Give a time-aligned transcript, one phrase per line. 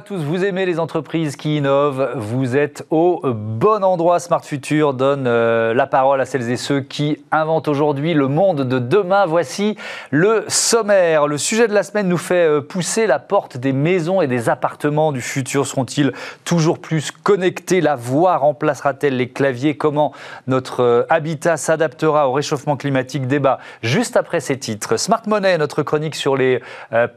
[0.00, 4.18] Tous, vous aimez les entreprises qui innovent, vous êtes au bon endroit.
[4.18, 8.62] Smart Future donne euh, la parole à celles et ceux qui inventent aujourd'hui le monde
[8.62, 9.24] de demain.
[9.24, 9.76] Voici
[10.10, 11.28] le sommaire.
[11.28, 14.48] Le sujet de la semaine nous fait euh, pousser la porte des maisons et des
[14.48, 15.64] appartements du futur.
[15.64, 16.12] Seront-ils
[16.44, 17.80] toujours plus connectés?
[17.80, 19.76] La voix remplacera-t-elle les claviers?
[19.76, 20.12] Comment
[20.48, 23.28] notre euh, habitat s'adaptera au réchauffement climatique?
[23.28, 24.96] Débat juste après ces titres.
[24.96, 26.60] Smart Money, notre chronique sur les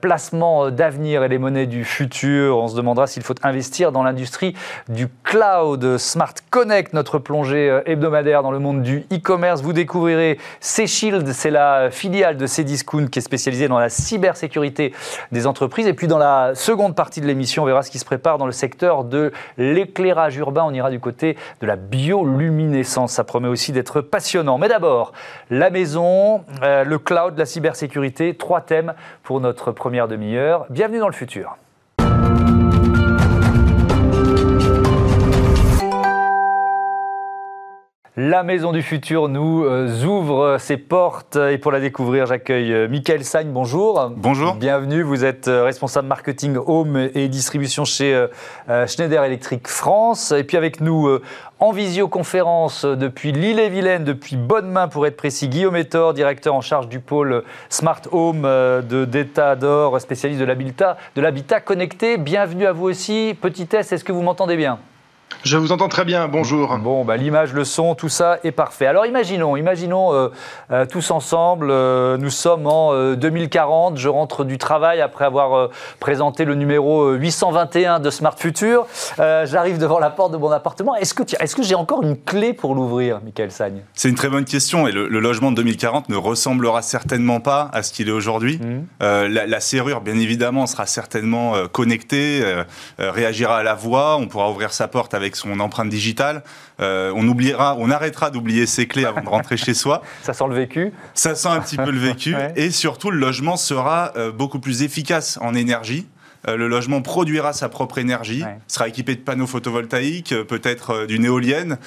[0.01, 2.66] placements d'avenir et les monnaies du futur.
[2.67, 4.55] Se demandera s'il faut investir dans l'industrie
[4.89, 5.97] du cloud.
[5.97, 9.61] Smart Connect, notre plongée euh, hebdomadaire dans le monde du e-commerce.
[9.61, 14.93] Vous découvrirez C-Shield, c'est la filiale de Cdiscount qui est spécialisée dans la cybersécurité
[15.31, 15.87] des entreprises.
[15.87, 18.45] Et puis dans la seconde partie de l'émission, on verra ce qui se prépare dans
[18.45, 20.63] le secteur de l'éclairage urbain.
[20.65, 23.13] On ira du côté de la bioluminescence.
[23.13, 24.57] Ça promet aussi d'être passionnant.
[24.57, 25.13] Mais d'abord,
[25.49, 28.93] la maison, euh, le cloud, la cybersécurité, trois thèmes
[29.23, 30.65] pour notre première demi-heure.
[30.69, 31.57] Bienvenue dans le futur.
[38.19, 42.87] La Maison du Futur nous euh, ouvre ses portes et pour la découvrir, j'accueille euh,
[42.87, 43.49] Michael Sagne.
[43.51, 44.11] Bonjour.
[44.17, 44.55] Bonjour.
[44.55, 45.03] Bienvenue.
[45.03, 48.25] Vous êtes euh, responsable marketing home et distribution chez
[48.87, 50.31] Schneider Electric France.
[50.31, 51.07] Et puis avec nous
[51.59, 56.87] en visioconférence depuis l'île-et-Vilaine, depuis bonne main pour être précis, Guillaume Etor, directeur en charge
[56.87, 62.17] du pôle Smart Home de d'État d'Or, spécialiste de l'habitat, de l'habitat connecté.
[62.17, 63.37] Bienvenue à vous aussi.
[63.39, 64.79] Petit test, est-ce que vous m'entendez bien?
[65.43, 66.77] Je vous entends très bien, bonjour.
[66.77, 68.85] Bon, bah, l'image, le son, tout ça est parfait.
[68.85, 70.29] Alors imaginons, imaginons euh,
[70.71, 76.45] euh, tous ensemble, euh, nous sommes en 2040, je rentre du travail après avoir présenté
[76.45, 80.95] le numéro 821 de Smart Future, j'arrive devant la porte de mon appartement.
[80.95, 83.81] Est-ce que, est que j'ai encore une clé pour l'ouvrir, Michael Sagne?
[83.93, 87.83] C'est une très bonne question et le, logement de 2040 ne ressemblera certainement pas à
[87.83, 88.59] ce qu'il est aujourd'hui.
[88.59, 88.85] Mmh.
[89.01, 92.43] La, la, serrure, bien évidemment, sera certainement connectée,
[92.97, 96.43] réagira à la voix, on pourra ouvrir sa porte avec son empreinte digitale.
[96.79, 100.01] Euh, on oubliera, on arrêtera d'oublier ses clés avant de rentrer chez soi.
[100.23, 100.93] Ça sent le vécu.
[101.13, 102.35] Ça sent un petit peu le vécu.
[102.55, 106.07] Et surtout, le logement sera euh, beaucoup plus efficace en énergie.
[106.47, 111.05] Euh, le logement produira sa propre énergie, sera équipé de panneaux photovoltaïques, euh, peut-être euh,
[111.05, 111.77] d'une éolienne,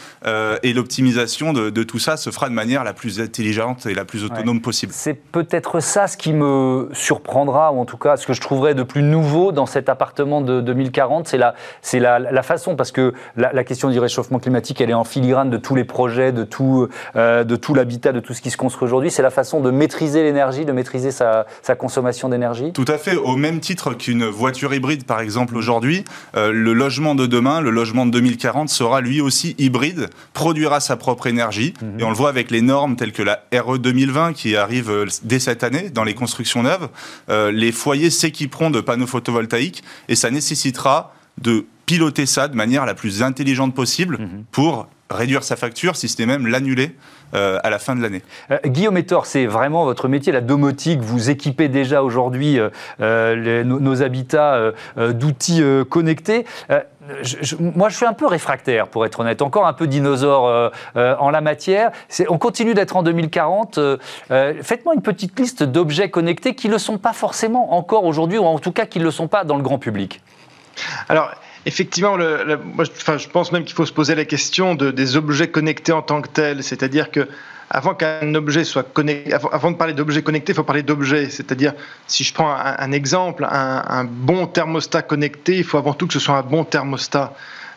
[0.63, 4.25] et l'optimisation de, tout ça se fera de manière la plus intelligente et la plus
[4.25, 4.93] autonome possible.
[4.95, 8.75] C'est peut-être ça ce qui me surprendra, ou en tout cas ce que je trouverais
[8.75, 13.15] de plus nouveau dans cet appartement de 2040, c'est la, c'est la, façon, parce que
[13.37, 16.89] la, question du réchauffement climatique, elle est en filigrane de tous les projets, de tout,
[17.15, 20.23] de tout l'habitat, de tout ce qui se construit aujourd'hui, c'est la façon de maîtriser
[20.23, 22.73] l'énergie, de maîtriser sa, sa consommation d'énergie.
[22.73, 26.05] Tout à fait, au même titre qu'une voiture hybride, par exemple, aujourd'hui,
[26.37, 30.97] euh, le logement de demain, le logement de 2040, sera lui aussi hybride, produira sa
[30.97, 31.75] propre énergie.
[31.83, 32.01] Mhm.
[32.01, 35.07] Et on le voit avec les normes telles que la RE 2020 qui arrive euh,
[35.23, 36.89] dès cette année dans les constructions neuves.
[37.29, 42.87] Euh, les foyers s'équiperont de panneaux photovoltaïques et ça nécessitera de piloter ça de manière
[42.87, 44.45] la plus intelligente possible mhm.
[44.53, 46.95] pour réduire sa facture, si ce n'est même l'annuler
[47.35, 48.23] à la fin de l'année.
[48.51, 51.01] Euh, Guillaume Etor, c'est vraiment votre métier, la domotique.
[51.01, 52.59] Vous équipez déjà aujourd'hui
[53.01, 56.47] euh, nos, habitats d'outils connectés.
[57.61, 61.41] moi, je suis un peu réfractaire, pour être honnête, encore un peu dinosaure en la
[61.41, 61.91] matière.
[62.29, 63.79] On continue d'être en 2040.
[64.29, 68.45] Faites-moi une petite liste d'objets connectés qui ne le sont pas forcément encore aujourd'hui, ou
[68.45, 70.23] en tout cas qui ne le sont pas dans le grand public.
[71.09, 71.31] Alors,
[71.67, 75.93] Effectivement, le, je pense même qu'il faut se poser la question de, des objets connectés
[75.93, 76.63] en tant que tels.
[76.65, 77.29] C'est-à-dire que
[77.69, 81.31] avant qu'un objet soit connecté, avant de parler d'objets connectés, il faut parler d'objets.
[81.31, 81.73] C'est-à-dire,
[82.09, 86.19] si je prends un, exemple, un, bon thermostat connecté, il faut avant tout que ce
[86.19, 87.35] soit un bon thermostat.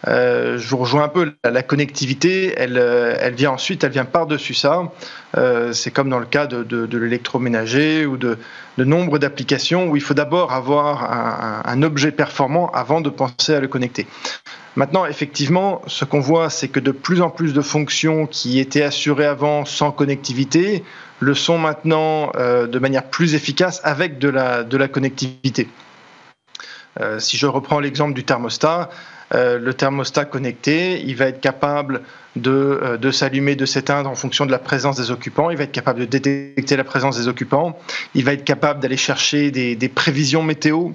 [0.08, 4.06] Euh, je vous rejoins un peu, la, connectivité, elle, euh, elle vient ensuite, elle vient
[4.06, 4.91] par-dessus ça.
[5.38, 8.38] Euh, c'est comme dans le cas de, l'électroménager ou de,
[8.78, 13.59] de nombre d'applications où il faut d'abord avoir un, objet performant avant de penser à
[13.59, 14.08] le connecter.
[14.75, 18.84] Maintenant, effectivement, ce qu'on voit, c'est que de plus en plus de fonctions qui étaient
[18.84, 20.84] assurées avant sans connectivité
[21.20, 25.67] le sont maintenant de manière plus efficace avec de la, de la connectivité.
[27.17, 28.90] Si je reprends l'exemple du thermostat,
[29.34, 32.02] euh, le thermostat connecté, il va être capable
[32.35, 35.50] de, euh, de s'allumer, de s'éteindre en fonction de la présence des occupants.
[35.50, 37.78] Il va être capable de détecter la présence des occupants.
[38.16, 40.90] Il va être capable d'aller chercher des, des, prévisions météo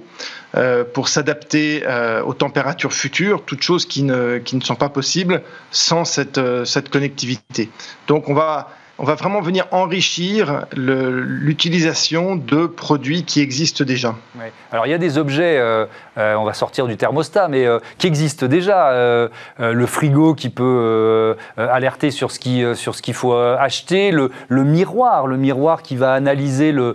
[0.55, 1.83] euh, pour s'adapter
[2.25, 5.41] aux températures futures, toutes choses qui ne, qui ne sont pas possibles
[5.71, 7.69] sans cette, cette connectivité.
[8.07, 14.15] Donc on va on va vraiment venir enrichir l'utilisation de produits qui existent déjà.
[14.73, 15.85] Alors il y a des objets, euh,
[16.17, 18.91] euh, on va sortir du thermostat, mais euh, qui existent déjà.
[19.57, 22.63] le frigo qui peut alerter sur ce qui
[23.01, 26.93] qu'il faut acheter, le, miroir, le miroir qui va analyser le,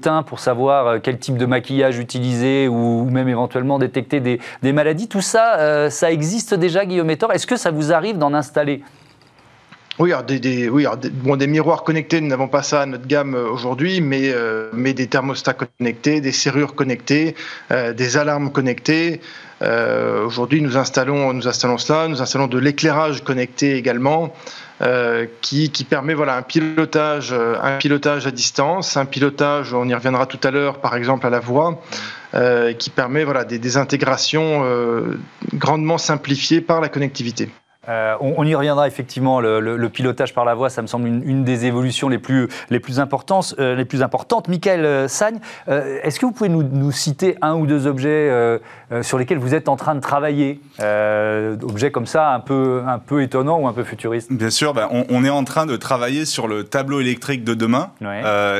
[0.00, 5.08] teint pour savoir quel type de maquillage utiliser ou, même éventuellement détecter des, maladies.
[5.08, 7.32] Tout ça, ça existe déjà, Guillaume Etor.
[7.32, 8.82] Est-ce que ça vous arrive d'en installer?
[10.00, 10.70] Oui, alors des,
[11.12, 14.70] bon, des miroirs connectés, nous n'avons pas ça à notre gamme euh, aujourd'hui, mais, euh,
[14.72, 17.34] mais des thermostats connectés, des serrures connectées,
[17.70, 19.20] euh, des alarmes connectées.
[19.60, 24.32] aujourd'hui, nous installons, nous installons cela, nous installons de l'éclairage connecté également.
[25.42, 30.40] qui, permet voilà, un, pilotage, un pilotage à distance, un pilotage, on y reviendra tout
[30.42, 31.82] à l'heure, par exemple à la voix,
[32.78, 34.64] qui permet voilà, des intégrations
[35.52, 37.50] grandement simplifiées par la connectivité.
[37.88, 41.64] Euh, on, y reviendra effectivement, le, pilotage par la voix, ça me semble une, des
[41.64, 43.54] évolutions les plus, les plus, importantes.
[43.58, 44.48] Euh, les plus importantes.
[44.48, 48.60] Michael euh, Sagne, est-ce que vous pouvez nous, citer un ou deux objets
[49.02, 50.60] sur lesquels vous êtes en train de travailler
[51.62, 54.32] Objets comme ça, un peu, un peu étonnants ou un peu futuristes?
[54.32, 57.90] Bien sûr, ben, on, est en train de travailler sur le tableau électrique de demain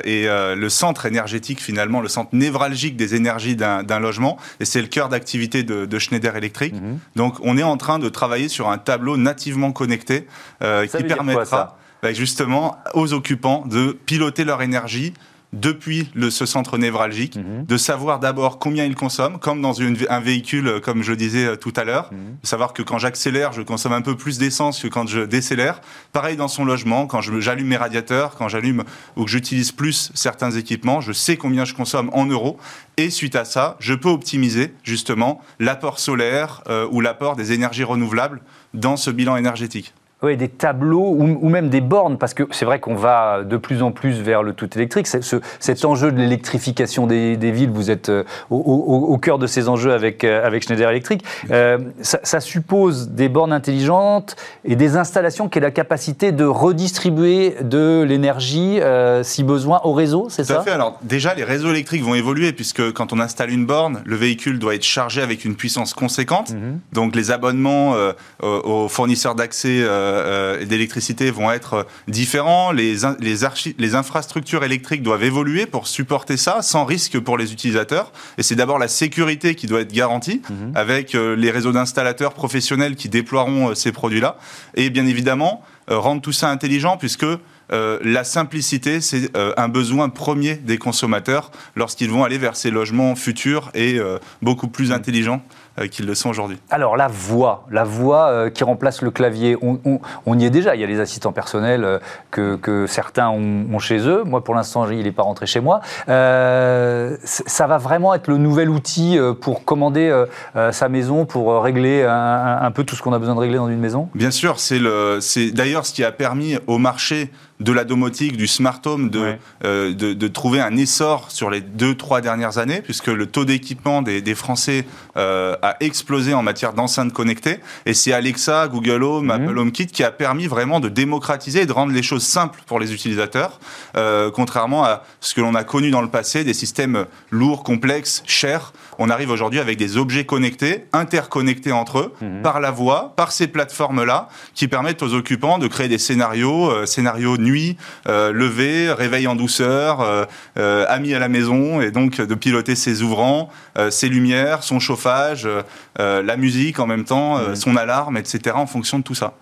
[0.05, 4.39] et le centre énergétique finalement, le centre névralgique des énergies d'un logement.
[4.61, 6.73] Et c'est le cœur d'activité de, Schneider Electric.
[6.73, 6.99] Mhm.
[7.17, 10.27] Donc on est en train de travailler sur un tableau nativement connecté
[10.63, 15.13] euh, qui permettra bah, justement aux occupants de piloter leur énergie
[15.53, 17.65] depuis le, ce centre névralgique, mhm.
[17.67, 21.45] de savoir d'abord combien ils consomment, comme dans une, un véhicule, euh, comme je disais
[21.45, 22.37] euh, tout à l'heure, mhm.
[22.43, 25.81] savoir que quand j'accélère, je consomme un peu plus d'essence que quand je décélère.
[26.13, 28.85] Pareil dans son logement, quand j'allume mes radiateurs, quand j'allume
[29.17, 32.59] ou que j'utilise plus certains équipements, je sais combien je consomme en euros.
[32.97, 38.43] Et suite à ça, je peux optimiser justement l'apport solaire ou l'apport des énergies renouvelables
[38.75, 39.93] dans ce bilan énergétique.
[40.23, 43.83] Oui, des tableaux ou, même des bornes, parce que c'est vrai qu'on va de plus
[43.83, 45.07] en plus vers le tout électrique.
[45.07, 49.95] Ce, cet enjeu de l'électrification des, villes, vous êtes euh, au, cœur de ces enjeux
[49.95, 51.25] avec, euh, avec Schneider Electric.
[51.51, 57.57] Euh, ça, suppose des bornes intelligentes et des installations qui aient la capacité de redistribuer
[57.63, 58.79] de l'énergie,
[59.23, 60.71] si besoin, au réseau, c'est ça Tout à fait.
[60.71, 64.59] Alors déjà, les réseaux électriques vont évoluer, puisque quand on installe une borne, le véhicule
[64.59, 66.51] doit être chargé avec une puissance conséquente.
[66.51, 66.81] Mhm.
[66.93, 67.95] Donc les abonnements
[68.43, 72.73] aux fournisseurs d'accès euh, d'électricité vont être différents.
[72.73, 73.37] Les, les,
[73.79, 78.13] les infrastructures électriques doivent évoluer pour supporter ça sans risque pour les utilisateurs.
[78.39, 80.73] Et c'est d'abord la sécurité qui doit être garantie mhm.
[80.75, 84.37] avec euh, les réseaux d'installateurs professionnels qui déploieront euh, ces produits-là.
[84.75, 87.27] Et bien évidemment, rendre tout ça intelligent puisque
[87.71, 93.71] la simplicité, c'est un besoin premier des consommateurs lorsqu'ils vont aller vers ces logements futurs
[93.75, 93.99] et
[94.43, 94.95] beaucoup plus mhm.
[94.95, 96.59] intelligents euh, qu'ils le sont aujourd'hui.
[96.71, 100.75] Alors la voix, la voix euh, qui remplace le clavier, on, y est déjà.
[100.75, 101.99] Il y a les assistants personnels euh,
[102.31, 104.25] que, certains ont, chez eux.
[104.25, 105.81] Moi, pour l'instant, il n'est pas rentré chez moi.
[106.07, 110.25] ça va vraiment être le nouvel outil pour commander
[110.71, 113.79] sa maison, pour régler un, peu tout ce qu'on a besoin de régler dans une
[113.79, 114.09] maison?
[114.15, 117.31] Bien sûr, c'est d'ailleurs ce qui a permis au marché
[117.61, 122.21] de la domotique, du smart home, de, de, trouver un essor sur les deux, trois
[122.21, 124.87] dernières années, puisque le taux d'équipement des, Français
[125.17, 127.59] a explosé en matière d'enceintes connectées.
[127.87, 129.31] Et c'est Alexa, Google Home, mhm.
[129.31, 132.79] Apple HomeKit qui a permis vraiment de démocratiser et de rendre les choses simples pour
[132.79, 133.61] les utilisateurs,
[133.97, 138.23] euh, contrairement à ce que l'on a connu dans le passé, des systèmes lourds, complexes,
[138.27, 138.73] chers.
[139.01, 142.43] On arrive aujourd'hui avec des objets connectés, interconnectés entre eux, mhm.
[142.43, 146.87] par la voix, par ces plateformes-là, qui permettent aux occupants de créer des scénarios, euh,
[146.87, 147.77] scénarios nuit,
[148.09, 153.03] euh, lever, réveil en douceur, euh, amis à la maison, et donc de piloter ses
[153.03, 153.49] ouvrants,
[153.89, 155.63] ses lumières, son chauffage, euh,
[155.99, 158.55] euh, la musique en même temps, euh, son alarme, etc.
[158.55, 159.35] en fonction de tout ça.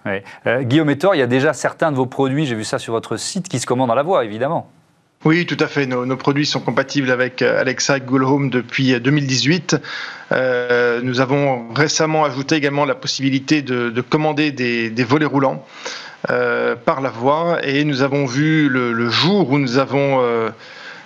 [0.62, 3.16] Guillaume Etor, il y a déjà certains de vos produits, j'ai vu ça sur votre
[3.16, 4.70] site, qui se commandent à la voix, évidemment.
[5.24, 5.86] Oui, tout à fait.
[5.86, 9.76] Nos, produits sont compatibles avec Alexa et Google Home depuis 2018.
[10.30, 15.66] nous avons récemment ajouté également la possibilité de, commander des, volets roulants
[16.28, 20.52] par la voix et nous avons vu le, jour où nous avons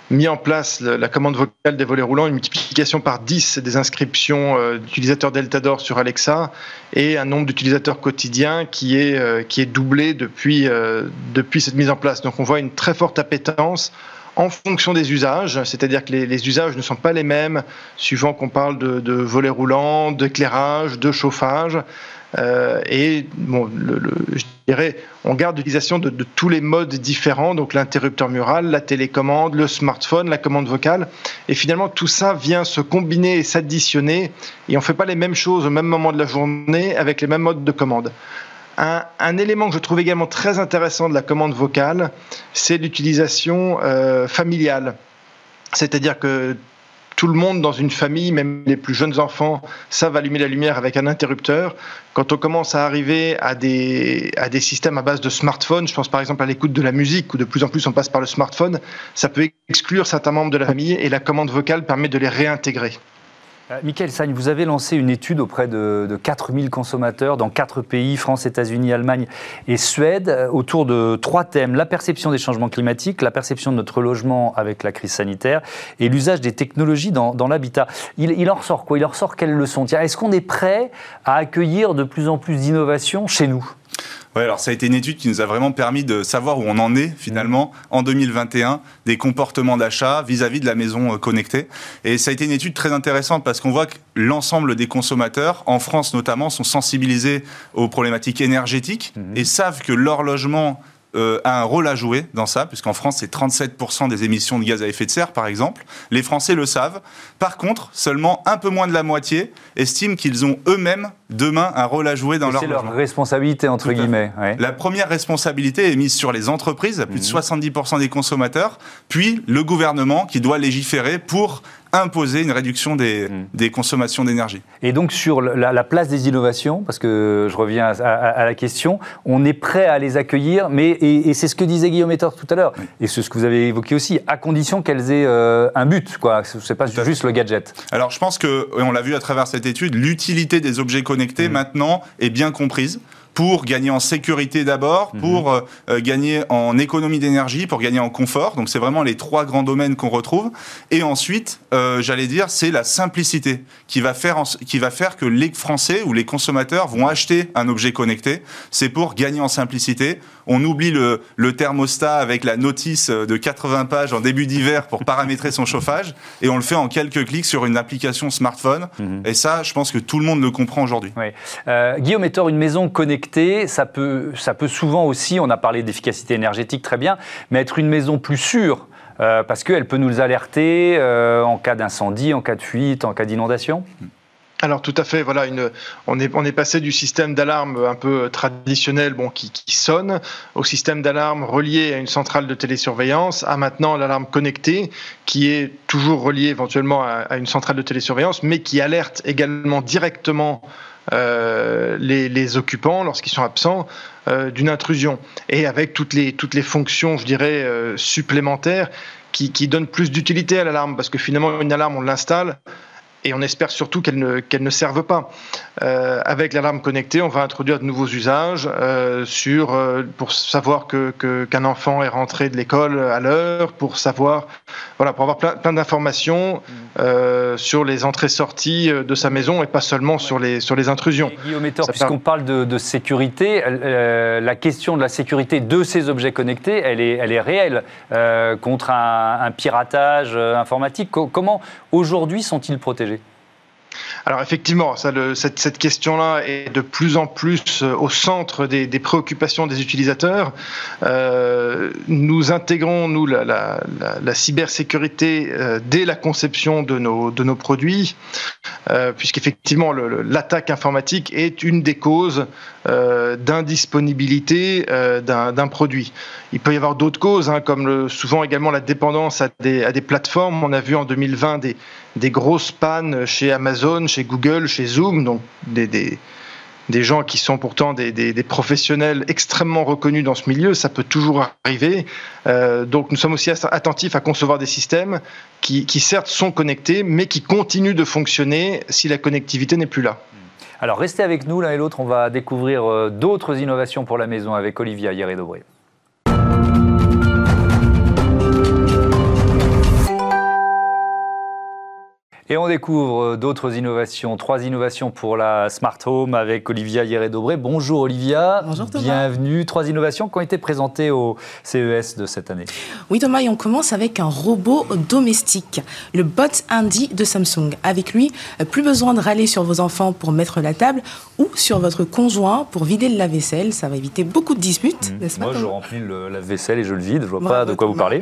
[0.09, 4.57] mis en place la commande vocale des volets roulants, une multiplication par 10 des inscriptions
[4.57, 6.51] euh, d'utilisateurs Deltador sur Alexa
[6.93, 11.75] et un nombre d'utilisateurs quotidiens qui est, euh, qui est doublé depuis, euh, depuis cette
[11.75, 12.21] mise en place.
[12.21, 13.91] Donc on voit une très forte appétence
[14.35, 17.63] en fonction des usages, c'est-à-dire que les, usages ne sont pas les mêmes
[17.97, 21.77] suivant qu'on parle de, de volets roulants, d'éclairage, de chauffage.
[22.39, 23.69] Euh, et bon,
[24.33, 29.55] je dirais, on garde l'utilisation de, tous les modes différents, donc l'interrupteur mural, la télécommande,
[29.55, 31.07] le smartphone, la commande vocale.
[31.47, 34.31] Et finalement, tout ça vient se combiner et s'additionner.
[34.67, 37.21] Et on ne fait pas les mêmes choses au même moment de la journée avec
[37.21, 38.11] les mêmes modes de commande.
[38.77, 42.11] Un, élément que je trouve également très intéressant de la commande vocale,
[42.53, 44.95] c'est l'utilisation euh, familiale.
[45.73, 46.57] C'est-à-dire que
[47.15, 50.77] tout le monde dans une famille, même les plus jeunes enfants, savent allumer la lumière
[50.77, 51.75] avec un interrupteur.
[52.13, 55.93] Quand on commence à arriver à des, à des systèmes à base de smartphone, je
[55.93, 58.09] pense par exemple à l'écoute de la musique, où de plus en plus on passe
[58.09, 58.79] par le smartphone,
[59.13, 62.29] ça peut exclure certains membres de la famille et la commande vocale permet de les
[62.29, 62.97] réintégrer.
[63.71, 67.81] Euh, Michael Sagne, vous avez lancé une étude auprès de, de 4000 consommateurs dans quatre
[67.81, 69.25] pays, France, États-Unis, Allemagne
[69.69, 71.75] et Suède, euh, autour de trois thèmes.
[71.75, 75.61] La perception des changements climatiques, la perception de notre logement avec la crise sanitaire
[76.01, 77.87] et l'usage des technologies dans, l'habitat.
[78.17, 78.97] Il, il, en ressort quoi?
[78.97, 80.91] Il en ressort quelles leçons Est-ce qu'on est prêt
[81.23, 83.65] à accueillir de plus en plus d'innovations chez nous?
[84.35, 86.63] Ouais, alors ça a été une étude qui nous a vraiment permis de savoir où
[86.65, 91.67] on en est finalement en 2021 des comportements d'achat vis-à-vis de la maison euh, connectée.
[92.03, 95.63] Et ça a été une étude très intéressante parce qu'on voit que l'ensemble des consommateurs,
[95.67, 97.43] en France notamment, sont sensibilisés
[97.75, 99.21] aux problématiques énergétiques mmh.
[99.35, 100.81] et savent que leur logement
[101.15, 104.63] euh, a un rôle à jouer dans ça, puisqu'en France, c'est 37% des émissions de
[104.63, 105.85] gaz à effet de serre, par exemple.
[106.11, 107.01] Les Français le savent.
[107.39, 111.85] Par contre, seulement un peu moins de la moitié estiment qu'ils ont eux-mêmes demain un
[111.85, 114.31] rôle à jouer dans leur C'est leur responsabilité, entre guillemets.
[114.39, 114.55] Ouais.
[114.59, 117.99] La première responsabilité est mise sur les entreprises, à plus de 70% mmh.
[117.99, 118.79] des consommateurs,
[119.09, 123.45] puis le gouvernement qui doit légiférer pour imposer une réduction des, mmh.
[123.53, 124.61] des consommations d'énergie.
[124.81, 128.45] Et donc sur la, la, place des innovations, parce que je reviens à, à, à,
[128.45, 131.91] la question, on est prêt à les accueillir, mais et, et c'est ce que disait
[131.91, 132.85] Guillaume Ettor tout à l'heure, oui.
[133.01, 136.17] et c'est ce que vous avez évoqué aussi, à condition qu'elles aient euh, un but,
[136.17, 136.41] quoi.
[136.43, 137.73] C'est pas tout juste le gadget.
[137.91, 141.47] Alors je pense que, on l'a vu à travers cette étude, l'utilité des objets connectés
[141.47, 141.53] mmh.
[141.53, 142.99] maintenant est bien comprise
[143.33, 145.19] pour gagner en sécurité d'abord, mmh.
[145.19, 145.61] pour euh,
[145.99, 148.55] gagner en économie d'énergie, pour gagner en confort.
[148.55, 150.51] Donc c'est vraiment les trois grands domaines qu'on retrouve.
[150.91, 155.17] Et ensuite, euh, j'allais dire, c'est la simplicité qui va, faire en, qui va faire
[155.17, 158.43] que les Français ou les consommateurs vont acheter un objet connecté.
[158.71, 160.19] C'est pour gagner en simplicité.
[160.47, 165.05] On oublie le, le, thermostat avec la notice de 80 pages en début d'hiver pour
[165.05, 168.87] paramétrer son chauffage et on le fait en quelques clics sur une application smartphone.
[168.99, 169.19] Mmh.
[169.25, 171.13] Et ça, je pense que tout le monde le comprend aujourd'hui.
[171.17, 171.27] Oui.
[171.67, 175.83] Euh, Guillaume Ettor, une maison connectée, ça peut, ça peut souvent aussi, on a parlé
[175.83, 177.17] d'efficacité énergétique très bien,
[177.51, 178.87] mais être une maison plus sûre.
[179.19, 183.13] Euh, parce qu'elle peut nous alerter euh, en cas d'incendie, en cas de fuite, en
[183.13, 183.83] cas d'inondation
[184.63, 185.43] alors tout à fait, voilà,
[186.07, 190.21] on, est, passé du système d'alarme un peu traditionnel bon, qui, sonne
[190.55, 194.89] au système d'alarme relié à une centrale de télésurveillance, à maintenant l'alarme connectée
[195.25, 200.61] qui est toujours reliée éventuellement à, une centrale de télésurveillance, mais qui alerte également directement
[201.11, 203.85] euh, les, occupants lorsqu'ils sont absents
[204.29, 205.19] euh, d'une intrusion.
[205.49, 208.89] Et avec toutes les, toutes les fonctions, je dirais, euh, supplémentaires
[209.33, 212.59] qui donnent plus d'utilité à l'alarme parce que finalement une alarme on l'installe
[213.23, 215.29] et on espère surtout qu'elle ne, qu'elle ne serve pas.
[215.81, 220.87] Euh, avec l'alarme connectée, on va introduire de nouveaux usages euh, sur, euh, pour savoir
[220.87, 224.47] que, que, qu'un enfant est rentré de l'école à l'heure, pour savoir,
[224.97, 226.61] voilà, pour avoir plein, plein d'informations
[226.99, 231.29] euh, sur les entrées-sorties de sa maison et pas seulement sur les, sur les intrusions.
[231.29, 236.31] Et Guillaume puisqu'on parle de, de sécurité, la question de la sécurité de ces objets
[236.31, 237.83] connectés, elle est, elle est réelle
[238.61, 241.09] contre un, un piratage informatique.
[241.11, 241.61] Comment
[241.91, 243.12] aujourd'hui sont-ils protégés?
[244.25, 249.81] Alors effectivement, cette, question-là est de plus en plus euh, au centre des, préoccupations des
[249.81, 250.53] utilisateurs.
[251.03, 253.79] Euh, nous intégrons, nous, la,
[254.33, 258.15] cybersécurité euh, dès la conception de nos, de nos produits,
[258.89, 262.45] euh, puisqu'effectivement, l'attaque informatique est une des causes
[262.85, 266.11] euh, d'indisponibilité euh, d'un produit.
[266.51, 270.61] Il peut y avoir d'autres causes, hein, comme souvent également la dépendance à des, plateformes.
[270.65, 271.59] On a vu en 2020
[272.17, 276.19] des, grosses pannes chez Amazon, chez Google, chez Zoom, donc des,
[276.89, 282.05] gens qui sont pourtant des, professionnels extrêmement reconnus dans ce milieu, ça peut toujours arriver.
[282.47, 285.21] Euh, donc nous sommes aussi attentifs à concevoir des systèmes
[285.61, 290.19] qui certes sont connectés, mais qui continuent de fonctionner si la connectivité n'est plus là.
[290.79, 294.27] Alors restez avec nous l'un et l'autre, on va découvrir euh, d'autres innovations pour la
[294.27, 295.63] maison avec Olivia Hieré-Dobré.
[302.49, 307.55] Et on découvre euh, d'autres innovations, trois innovations pour la Smart Home avec Olivia Hieré-Dobré.
[307.55, 308.61] Bonjour Olivia.
[308.65, 309.03] Bonjour Thomas.
[309.05, 309.65] Bienvenue.
[309.65, 312.65] Trois innovations qui ont été présentées au CES de cette année.
[313.09, 315.81] Oui Thomas, et on commence avec un robot domestique,
[316.13, 317.77] le Bot Andy de Samsung.
[317.81, 321.01] Avec lui, euh, plus besoin de râler sur vos enfants pour mettre la table
[321.37, 323.71] ou sur votre conjoint pour vider le lave-vaisselle.
[323.71, 325.17] Ça va éviter beaucoup de disputes, mmh.
[325.19, 327.21] n'est-ce pas Moi, je remplis le lave-vaisselle et je le vide.
[327.21, 327.93] Je vois Bravo, pas de quoi Thomas.
[327.93, 328.19] vous parlez.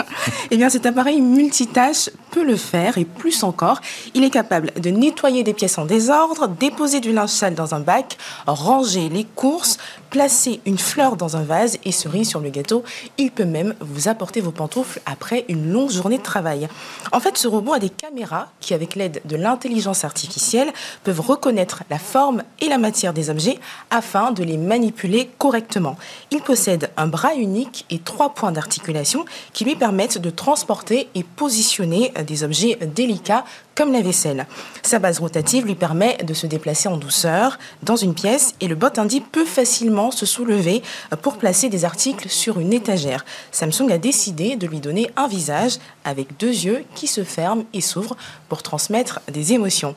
[0.50, 3.67] eh bien, cet appareil multitâche peut le faire et plus encore,
[4.14, 7.80] il est capable de nettoyer des pièces en désordre, déposer du linge sale dans un
[7.80, 9.78] bac, ranger les courses,
[10.10, 12.82] placer une fleur dans un vase et cerise sur le gâteau,
[13.18, 16.68] il peut même vous apporter vos pantoufles après une longue journée de travail.
[17.12, 20.72] En fait, ce robot a des caméras qui, avec l'aide de l'intelligence artificielle,
[21.04, 23.58] peuvent reconnaître la forme et la matière des objets
[23.90, 25.96] afin de les manipuler correctement.
[26.30, 31.22] Il possède un bras unique et trois points d'articulation qui lui permettent de transporter et
[31.22, 33.44] positionner des objets délicats
[33.78, 34.48] comme la vaisselle.
[34.82, 38.74] Sa base rotative lui permet de se déplacer en douceur dans une pièce et le
[38.74, 40.82] bot Indie peut facilement se soulever
[41.22, 43.24] pour placer des articles sur une étagère.
[43.52, 47.80] Samsung a décidé de lui donner un visage avec deux yeux qui se ferment et
[47.80, 48.16] s'ouvrent
[48.48, 49.94] pour transmettre des émotions.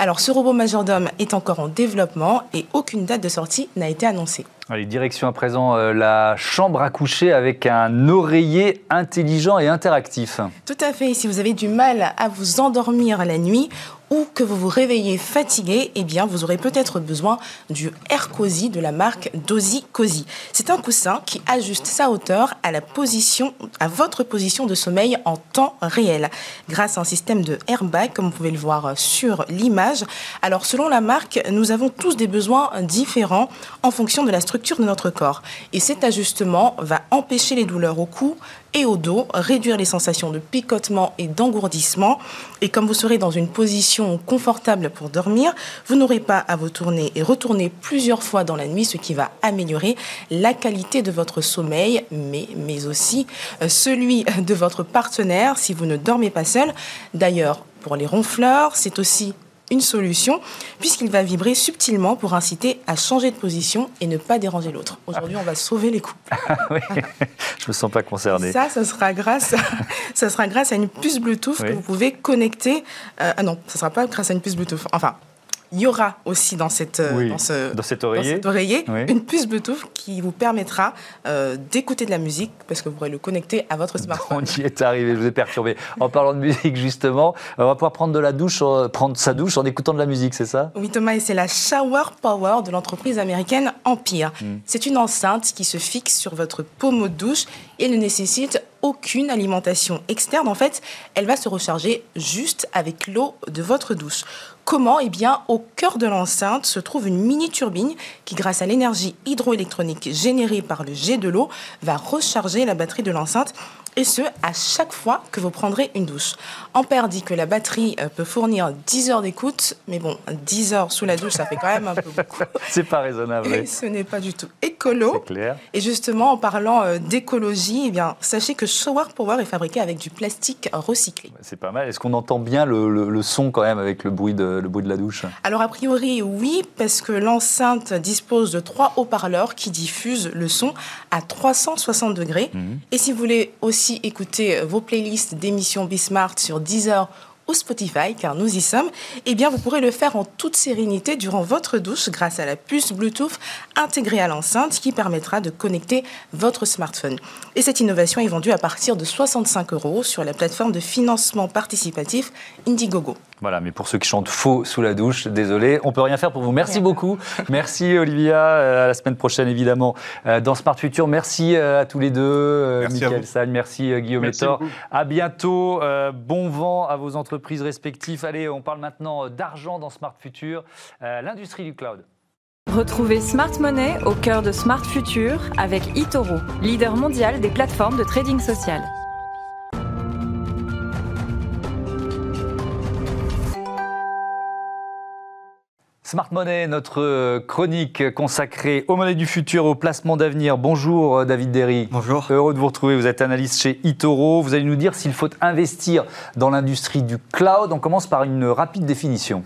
[0.00, 4.06] Alors ce robot majordome est encore en développement et aucune date de sortie n'a été
[4.06, 4.44] annoncée.
[4.72, 10.40] Allez, direction à présent euh, la chambre à coucher avec un oreiller intelligent et interactif.
[10.64, 11.12] Tout à fait.
[11.12, 13.68] Si vous avez du mal à vous endormir la nuit
[14.10, 17.38] ou que vous vous réveillez fatigué, eh bien, vous aurez peut-être besoin
[17.70, 20.26] du Air Cozy de la marque Dozy Cozy.
[20.52, 25.16] C'est un coussin qui ajuste sa hauteur à la position, à votre position de sommeil
[25.24, 26.28] en temps réel,
[26.68, 30.04] grâce à un système de airbag, comme vous pouvez le voir sur l'image.
[30.42, 33.48] Alors, selon la marque, nous avons tous des besoins différents
[33.84, 35.42] en fonction de la structure de notre corps.
[35.72, 38.36] Et cet ajustement va empêcher les douleurs au cou,
[38.72, 42.18] et au dos, réduire les sensations de picotement et d'engourdissement.
[42.60, 45.54] Et comme vous serez dans une position confortable pour dormir,
[45.86, 49.14] vous n'aurez pas à vous tourner et retourner plusieurs fois dans la nuit, ce qui
[49.14, 49.96] va améliorer
[50.30, 53.26] la qualité de votre sommeil, mais, mais aussi
[53.62, 56.72] euh, celui de votre partenaire si vous ne dormez pas seul.
[57.14, 59.34] D'ailleurs, pour les ronfleurs, c'est aussi
[59.70, 60.40] une solution,
[60.78, 64.98] puisqu'il va vibrer subtilement pour inciter à changer de position et ne pas déranger l'autre.
[65.06, 66.18] Aujourd'hui, on va sauver les couples.
[66.70, 66.80] oui,
[67.58, 68.52] je me sens pas concerné.
[68.52, 69.54] Ça, ça sera grâce,
[70.14, 72.84] ça sera grâce à une puce Bluetooth que vous pouvez connecter.
[73.20, 74.86] Euh, ah non, ça sera pas grâce à une puce Bluetooth.
[74.92, 75.16] Enfin,
[75.72, 79.84] il y aura aussi dans, cette, euh, dans, ce, dans cet oreiller, une puce Bluetooth
[79.94, 80.94] qui vous permettra
[81.26, 84.42] euh, d'écouter de la musique parce que vous pourrez le connecter à votre smartphone.
[84.42, 85.76] On y est arrivé, je vous ai perturbé.
[86.00, 88.62] En parlant de musique, justement, on va pouvoir prendre de la douche,
[88.92, 90.72] prendre sa douche en écoutant de la musique, c'est ça?
[90.74, 94.32] Oui, Thomas, et c'est la Shower Power de l'entreprise américaine Empire.
[94.40, 94.58] Hmm.
[94.66, 97.44] C'est une enceinte qui se fixe sur votre pommeau de douche
[97.78, 100.48] et ne nécessite aucune alimentation externe.
[100.48, 100.80] En fait,
[101.14, 104.24] elle va se recharger juste avec l'eau de votre douche.
[104.70, 107.90] Comment Eh bien, au cœur de l'enceinte se trouve une mini turbine
[108.24, 111.48] qui, grâce à l'énergie hydroélectronique générée par le jet de l'eau,
[111.82, 113.52] va recharger la batterie de l'enceinte
[113.96, 116.34] et ce, à chaque fois que vous prendrez une douche.
[116.74, 120.92] Ampère dit que la batterie euh, peut fournir 10 heures d'écoute, mais bon, 10 heures
[120.92, 122.42] sous la douche, ça fait quand même un peu beaucoup.
[122.68, 123.52] C'est pas raisonnable.
[123.52, 125.12] Et ce n'est pas du tout écolo.
[125.14, 125.56] C'est clair.
[125.74, 129.98] Et justement, en parlant euh, d'écologie, eh bien, sachez que Shower Power est fabriqué avec
[129.98, 131.32] du plastique recyclé.
[131.40, 131.88] C'est pas mal.
[131.88, 134.88] Est-ce qu'on entend bien le, son quand même avec le bruit de, le bruit de
[134.88, 135.24] la douche?
[135.42, 140.74] Alors, a priori, oui, parce que l'enceinte dispose de trois haut-parleurs qui diffusent le son
[141.10, 142.50] à 360 degrés.
[142.54, 142.78] Mhm.
[142.92, 147.08] Et si vous voulez aussi écouter vos playlists d'émissions Bismart sur Deezer
[147.50, 148.90] ou Spotify, car nous y sommes,
[149.26, 152.56] eh bien vous pourrez le faire en toute sérénité durant votre douche grâce à la
[152.56, 153.38] puce Bluetooth
[153.76, 157.18] intégrée à l'enceinte qui permettra de connecter votre smartphone.
[157.56, 161.48] Et cette innovation est vendue à partir de 65 euros sur la plateforme de financement
[161.48, 162.32] participatif
[162.68, 163.16] Indiegogo.
[163.40, 166.30] Voilà, mais pour ceux qui chantent faux sous la douche, désolé, on peut rien faire
[166.30, 166.52] pour vous.
[166.52, 167.18] Merci beaucoup.
[167.48, 168.36] Merci Olivia.
[168.36, 169.94] Euh, à la semaine prochaine, évidemment,
[170.26, 171.08] euh, dans Smart Future.
[171.08, 172.80] Merci euh, à tous les deux.
[172.80, 174.44] Merci Michael Salle, merci Guillaume merci
[174.90, 175.80] À bientôt.
[176.14, 178.24] Bon vent à vos entreprises respectives.
[178.24, 180.64] Allez, on parle maintenant d'argent dans Smart Future,
[181.00, 182.04] l'industrie du cloud.
[182.70, 188.04] Retrouvez Smart Money au cœur de Smart Future avec eToro, leader mondial des plateformes de
[188.04, 188.80] trading social.
[196.10, 200.58] Smart Money, notre euh, chronique consacrée aux monnaies du futur, au placement d'avenir.
[200.58, 201.88] Bonjour euh, David Derry.
[201.92, 202.26] Bonjour.
[202.30, 202.96] Heureux de vous retrouver.
[202.96, 204.42] Vous êtes analyste chez eToro.
[204.42, 207.70] Vous allez nous dire s'il faut investir dans l'industrie du cloud.
[207.70, 209.44] On commence par une rapide définition.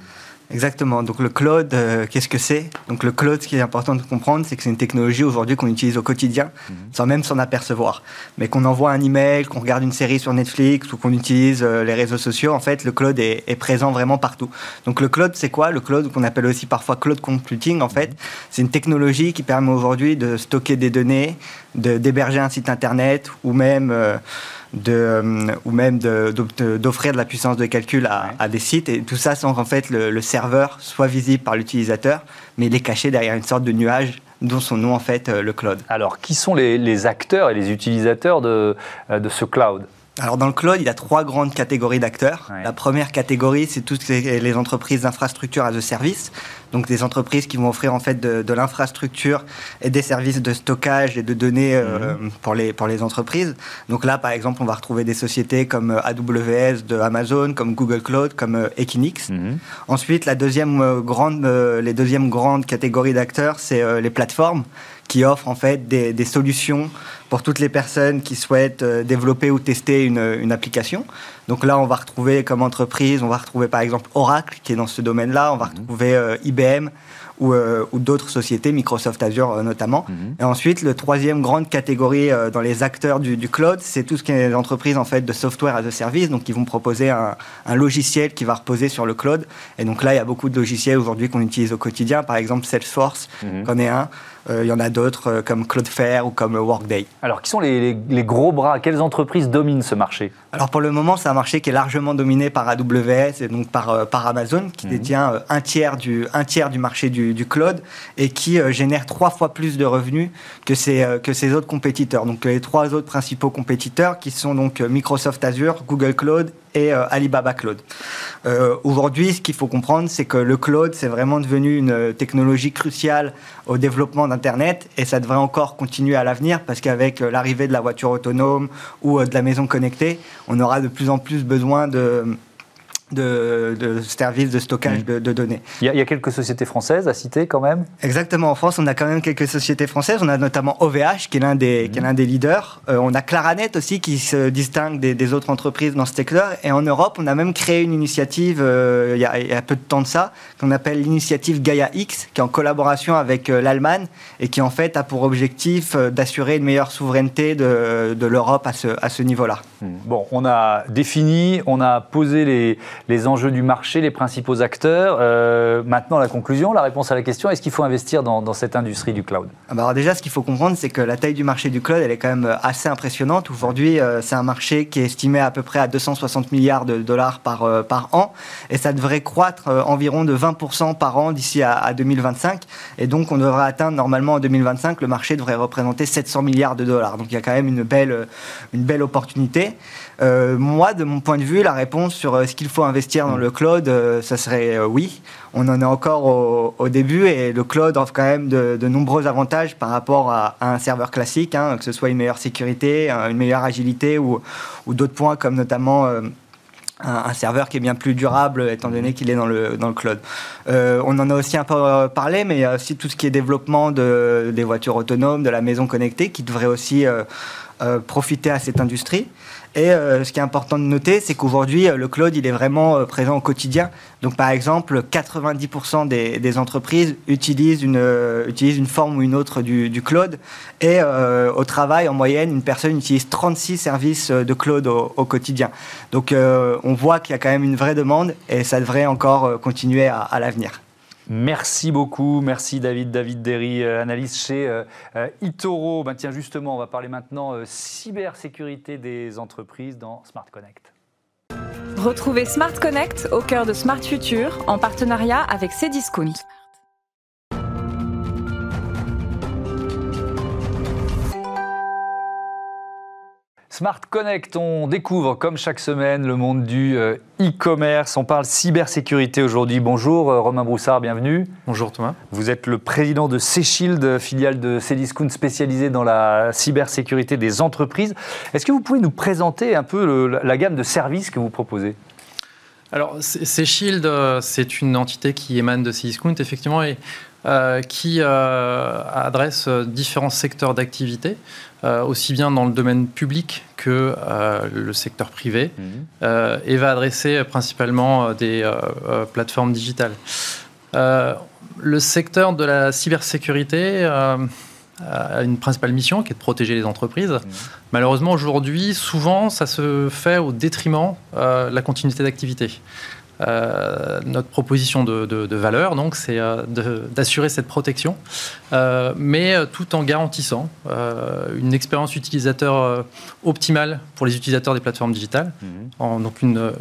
[0.51, 1.03] Exactement.
[1.03, 2.69] Donc le cloud, euh, qu'est-ce que c'est?
[2.89, 5.57] Donc le cloud, ce qui est important de comprendre, c'est que c'est une technologie aujourd'hui
[5.57, 6.77] qu'on utilise au quotidien, mhm.
[6.93, 8.03] sans même s'en apercevoir.
[8.37, 11.83] Mais qu'on envoie un email, qu'on regarde une série sur Netflix ou qu'on utilise euh,
[11.83, 14.51] les réseaux sociaux, en fait, le cloud est, présent vraiment partout.
[14.85, 15.71] Donc le cloud, c'est quoi?
[15.71, 18.17] Le cloud, qu'on appelle aussi parfois cloud computing, en fait, mhm.
[18.51, 21.37] c'est une technologie qui permet aujourd'hui de stocker des données,
[21.75, 24.19] d'héberger un site internet ou même euh,
[24.75, 28.89] de, euh, ou même d'offrir de, la puissance de calcul à, des sites.
[28.89, 32.23] Et tout ça sans qu'en fait le, serveur soit visible par l'utilisateur,
[32.59, 35.43] mais il est caché derrière une sorte de nuage dont son nom en fait euh,
[35.43, 35.79] le cloud.
[35.89, 38.77] Alors, qui sont les, acteurs et les utilisateurs de,
[39.11, 39.85] de ce cloud?
[40.21, 42.49] Alors dans le cloud, il y a trois grandes catégories d'acteurs.
[42.51, 42.63] Ouais.
[42.63, 46.31] La première catégorie, c'est toutes les, les entreprises d'infrastructure as a service,
[46.73, 49.45] donc des entreprises qui vont offrir en fait de, de l'infrastructure
[49.83, 53.57] et des services de stockage et de données euh, pour, les, pour les entreprises.
[53.89, 57.75] Donc là, par exemple, on va retrouver des sociétés comme euh, AWS de Amazon, comme
[57.75, 59.31] Google Cloud, comme euh, Equinix.
[59.31, 59.59] Mhm.
[59.89, 64.65] Ensuite, la deuxième grande, les deuxièmes grandes catégories d'acteurs, c'est les plateformes
[65.09, 66.91] qui offrent en fait des, des solutions
[67.31, 71.05] pour toutes les personnes qui souhaitent euh, développer ou tester une, une application.
[71.49, 74.77] Donc là, on va retrouver comme entreprise, on va retrouver par exemple Oracle qui est
[74.77, 76.89] dans ce domaine-là, on va retrouver euh, IBM
[77.41, 80.07] ou, euh, ou d'autres sociétés, Microsoft Azure euh, notamment.
[80.09, 80.37] Mhm.
[80.41, 84.17] Et ensuite, le troisième grande catégorie euh, dans les acteurs du, du cloud, c'est tout
[84.17, 86.65] ce qui est les entreprises en fait de software as a service, donc qui vont
[86.65, 87.37] proposer un,
[87.67, 89.47] un logiciel qui va reposer sur le cloud.
[89.79, 92.37] Et donc là, il y a beaucoup de logiciels aujourd'hui qu'on utilise au quotidien, par
[92.37, 93.65] exemple Salesforce, Mhm.
[93.65, 94.09] qu'en est un.
[94.51, 97.07] Euh, il y en a d'autres euh, comme Cloudflare ou comme Workday.
[97.23, 98.79] Alors, qui sont les, les- les gros bras?
[98.79, 100.33] Quelles entreprises dominent ce marché?
[100.53, 103.69] Alors pour le moment, c'est un marché qui est largement dominé par AWS et donc
[103.69, 104.93] par, euh, par Amazon, qui Mhm.
[104.93, 107.81] détient un, tiers du, un tiers du marché du, du cloud
[108.19, 110.31] et qui génère trois fois plus de revenus
[110.67, 112.27] que ses, que ses autres compétiteurs.
[112.27, 117.07] Donc les trois autres principaux compétiteurs qui sont donc Microsoft Azure, Google Cloud et euh,
[117.11, 117.81] Alibaba Cloud.
[118.47, 122.13] Euh, Aujourd'hui, ce qu'il faut comprendre, c'est que le cloud, c'est vraiment devenu une euh,
[122.13, 123.33] technologie cruciale
[123.67, 127.81] au développement d'Internet et ça devrait encore continuer à l'avenir parce qu'avec l'arrivée de la
[127.81, 128.69] voiture autonome
[129.03, 132.37] ou de la maison connectée, on aura de plus en plus besoin de,
[133.13, 135.03] de, de services de stockage Mm.
[135.05, 135.61] de, de données.
[135.81, 137.85] il y, a, il y a quelques sociétés françaises à citer quand même.
[138.03, 138.51] Exactement.
[138.51, 140.21] En France, on a quand même quelques sociétés françaises.
[140.23, 142.81] On a notamment OVH, qui est l'un des, l'un des leaders.
[142.89, 146.53] Euh, on a Claranet aussi, qui se distingue des, des autres entreprises dans ce secteur.
[146.65, 149.53] Et en Europe, on a même créé une initiative, euh, il, y a, il y
[149.53, 153.15] a peu de temps de ça, qu'on appelle l'initiative Gaia X, qui est en collaboration
[153.15, 154.07] avec euh, l'Allemagne
[154.41, 158.73] et qui en fait a pour objectif d'assurer une meilleure souveraineté de, de l'Europe à
[158.73, 159.61] ce, à ce niveau-là.
[160.05, 165.19] Bon, on a défini, on a posé les, les enjeux du marché, les principaux acteurs.
[165.21, 168.53] Euh, maintenant, la conclusion, la réponse à la question est-ce qu'il faut investir dans, dans
[168.53, 169.49] cette industrie du cloud?
[169.69, 171.81] Ah bah alors déjà, ce qu'il faut comprendre, c'est que la taille du marché du
[171.81, 173.51] cloud, elle est quand même euh, assez impressionnante.
[173.51, 176.99] Aujourd'hui, euh, c'est un marché qui est estimé à peu près à 260 milliards de
[176.99, 178.33] dollars par, par an,
[178.71, 182.63] et ça devrait croître environ de 20% par an d'ici à, à 2025.
[182.99, 186.85] Et donc, on devrait atteindre normalement en 2025, le marché devrait représenter 700 milliards de
[186.85, 187.17] dollars.
[187.19, 188.27] Donc, il y a quand même une belle,
[188.73, 189.74] une belle opportunité.
[190.23, 193.27] Euh, moi, de mon point de vue, la réponse sur euh, ce qu'il faut investir
[193.27, 195.23] dans le cloud, euh, ça serait oui.
[195.53, 198.89] On en est encore au, au début et le cloud offre quand même de, de
[198.89, 202.39] nombreux avantages par rapport à, à un serveur classique, hein, que ce soit une meilleure
[202.39, 204.41] sécurité, une meilleure agilité ou,
[204.87, 206.09] ou d'autres points comme notamment
[207.01, 209.95] un, serveur qui est bien plus durable étant donné qu'il est dans le, dans le
[209.95, 210.19] cloud.
[210.69, 213.17] Euh, on en a aussi un peu parlé, mais il y a aussi tout ce
[213.17, 217.25] qui est développement de, des voitures autonomes, de la maison connectée qui devrait aussi euh,
[217.83, 219.27] euh, profiter à cette industrie.
[219.77, 222.53] Et euh, ce qui est important de noter, c'est qu'aujourd'hui, euh, le cloud, il est
[222.53, 223.91] vraiment euh, présent au quotidien.
[224.23, 230.39] Donc, par exemple, 90% des, des entreprises utilisent une, forme ou une autre du, cloud.
[230.81, 235.71] Et au travail, en moyenne, une personne utilise 36 services de cloud au, quotidien.
[236.11, 239.61] Donc, on voit qu'il y a quand même une vraie demande et ça devrait encore
[239.61, 240.81] continuer à l'avenir.
[241.29, 244.85] Merci beaucoup, merci David, David Derry, euh, analyste chez euh,
[245.17, 246.05] euh, Itoro.
[246.05, 250.93] Ben tiens, justement, on va parler maintenant euh, cybersécurité des entreprises dans Smart Connect.
[251.97, 256.35] Retrouvez Smart Connect au cœur de Smart Future en partenariat avec Cdiscount.
[263.77, 268.17] Smart Connect, on découvre comme chaque semaine le monde du euh, e-commerce.
[268.17, 269.81] On parle cybersécurité aujourd'hui.
[269.81, 271.49] Bonjour euh, Romain Broussard, bienvenue.
[271.67, 272.15] Bonjour Thomas.
[272.31, 278.15] Vous êtes le président de C-Shield, filiale de Cdiscount spécialisée dans la cybersécurité des entreprises.
[278.53, 281.51] Est-ce que vous pouvez nous présenter un peu le- la gamme de services que vous
[281.51, 281.97] proposez?
[282.93, 286.95] Alors, C-Shield, euh, c'est une entité qui émane de Cdiscount, effectivement, et euh,
[287.83, 291.37] qui euh, adresse euh, différents secteurs d'activité,
[291.85, 295.71] euh, aussi bien dans le domaine public que euh, le secteur privé,
[296.23, 298.73] euh, et va adresser principalement euh, des euh,
[299.07, 300.13] euh, plateformes digitales.
[300.95, 301.35] Euh,
[301.79, 304.39] le secteur de la cybersécurité euh,
[305.07, 307.41] a une principale mission qui est de protéger les entreprises.
[307.93, 312.81] Malheureusement, aujourd'hui, souvent, ça se fait au détriment euh, de la continuité d'activité.
[313.41, 316.63] Euh, notre proposition de, valeur, donc, c'est euh,
[317.15, 318.17] d'assurer cette protection,
[318.73, 320.69] euh, mais tout en garantissant
[321.57, 323.05] une expérience utilisateur
[323.45, 325.91] optimale pour les utilisateurs des plateformes digitales, mhm.
[325.99, 326.73] en, donc une,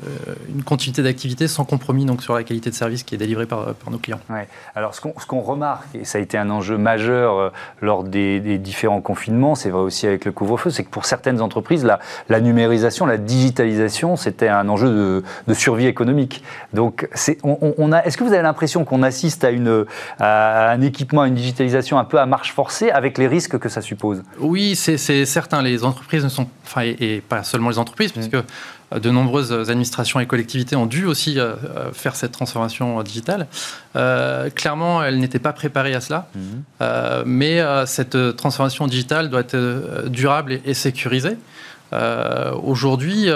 [0.49, 3.73] une continuité d'activité sans compromis donc, sur la qualité de service qui est délivrée par,
[3.73, 4.19] par nos clients.
[4.29, 4.47] Ouais.
[4.75, 9.55] Alors, ce qu'on remarque, et ça a été un enjeu majeur lors des, différents confinements,
[9.55, 13.17] c'est vrai aussi avec le couvre-feu, c'est que pour certaines entreprises, la, la numérisation, la
[13.17, 16.42] digitalisation, c'était un enjeu de, de survie économique.
[16.73, 19.86] Donc, est, on, a, est-ce que vous avez l'impression qu'on assiste à, une,
[20.19, 23.82] un équipement, à une digitalisation un peu à marche forcée avec les risques que ça
[23.82, 24.23] suppose?
[24.39, 25.62] Oui, c'est, certain.
[25.62, 28.19] Les entreprises ne sont, enfin, et, pas seulement les entreprises, mmh.
[28.19, 33.01] puisque euh, de nombreuses administrations et collectivités ont dû aussi euh, euh, faire cette transformation
[33.03, 33.47] digitale.
[34.56, 36.84] clairement, elles n'étaient pas préparées à cela, mmh.
[37.25, 41.38] mais cette transformation digitale doit être durable et, sécurisée.
[42.63, 43.29] Aujourd'hui,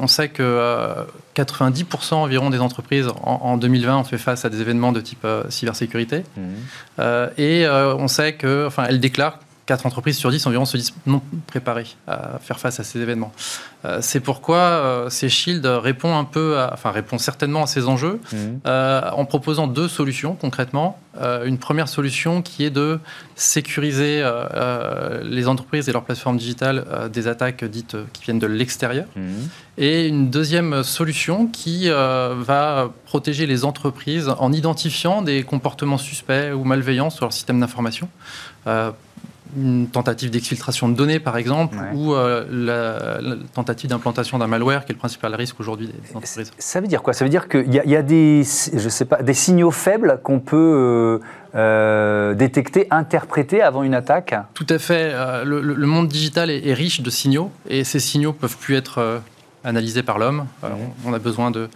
[0.00, 4.92] on sait que 90% environ des entreprises en, 2020 ont fait face à des événements
[4.92, 6.24] de type cybersécurité.
[6.36, 7.02] Mmh.
[7.38, 11.20] et on sait que, enfin, elles déclarent 4 entreprises sur 10 environ se disent non
[11.46, 13.32] préparées à faire face à ces événements.
[13.84, 18.20] Euh, c'est pourquoi euh, ces Shield répond un peu, enfin répond certainement à ces enjeux
[18.32, 18.60] mhm.
[18.66, 20.98] euh, en proposant deux solutions concrètement.
[21.46, 22.98] une première solution qui est de
[23.36, 24.22] sécuriser
[25.22, 29.06] les entreprises et leurs plateformes digitales des attaques dites qui viennent de l'extérieur.
[29.16, 29.48] Mhm.
[29.78, 36.64] Et une deuxième solution qui va protéger les entreprises en identifiant des comportements suspects ou
[36.64, 38.08] malveillants sur leur système d'information
[39.56, 44.92] une tentative d'exfiltration de données, par exemple, ou euh, la, tentative d'implantation d'un malware, qui
[44.92, 46.52] est le principal risque aujourd'hui des entreprises.
[46.58, 47.12] Ça veut dire quoi?
[47.12, 50.56] Ça veut dire qu'il y, a des, je sais pas, des signaux faibles qu'on peut
[50.56, 51.18] euh,
[51.54, 54.34] euh, détecter, interpréter avant une attaque?
[54.54, 55.12] Tout à fait.
[55.44, 59.20] Le, monde digital est, est, riche de signaux, et ces signaux peuvent plus être
[59.64, 60.46] analysés par l'homme.
[61.04, 61.68] on a besoin de